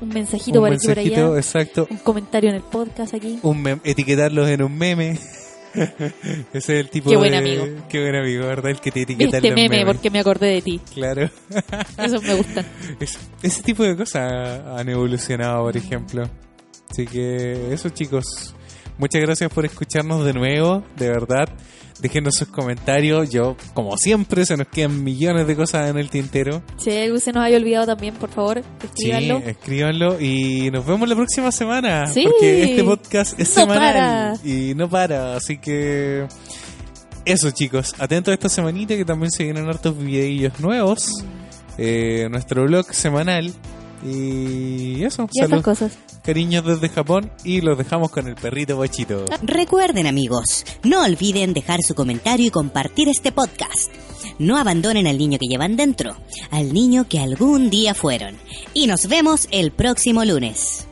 [0.00, 1.36] Un mensajito un por aquí por mensajito, allá.
[1.38, 3.38] exacto, Un comentario en el podcast aquí.
[3.42, 5.18] un etiquetarlos en un meme.
[5.72, 7.38] Ese es el tipo Qué buen de...
[7.38, 7.64] amigo.
[7.88, 8.70] Qué buen amigo, ¿verdad?
[8.72, 9.84] El que te etiqueta Este meme memes.
[9.86, 10.80] porque me acordé de ti.
[10.94, 11.30] Claro.
[11.98, 12.66] Esos me gustan.
[12.98, 14.32] Es- ese tipo de cosas
[14.66, 16.28] han evolucionado, por ejemplo.
[16.90, 18.24] Así que eso, chicos.
[19.00, 21.48] Muchas gracias por escucharnos de nuevo, de verdad.
[22.00, 23.30] Déjenos sus comentarios.
[23.30, 26.62] Yo, como siempre, se nos quedan millones de cosas en el tintero.
[26.76, 29.38] Si algo se nos haya olvidado también, por favor, escríbanlo.
[29.38, 32.06] Sí, escríbanlo y nos vemos la próxima semana.
[32.08, 32.24] Sí.
[32.24, 34.34] Porque este podcast es No semanal para.
[34.44, 35.36] y no para.
[35.36, 36.26] Así que
[37.24, 37.94] eso, chicos.
[37.98, 41.24] Atentos a esta semanita que también se vienen hartos videillos nuevos.
[41.78, 43.50] Eh, nuestro blog semanal.
[44.04, 45.98] Y eso, y cosas.
[46.24, 49.24] cariños desde Japón y los dejamos con el perrito bochito.
[49.42, 53.90] Recuerden amigos, no olviden dejar su comentario y compartir este podcast.
[54.38, 56.16] No abandonen al niño que llevan dentro,
[56.50, 58.36] al niño que algún día fueron.
[58.72, 60.86] Y nos vemos el próximo lunes.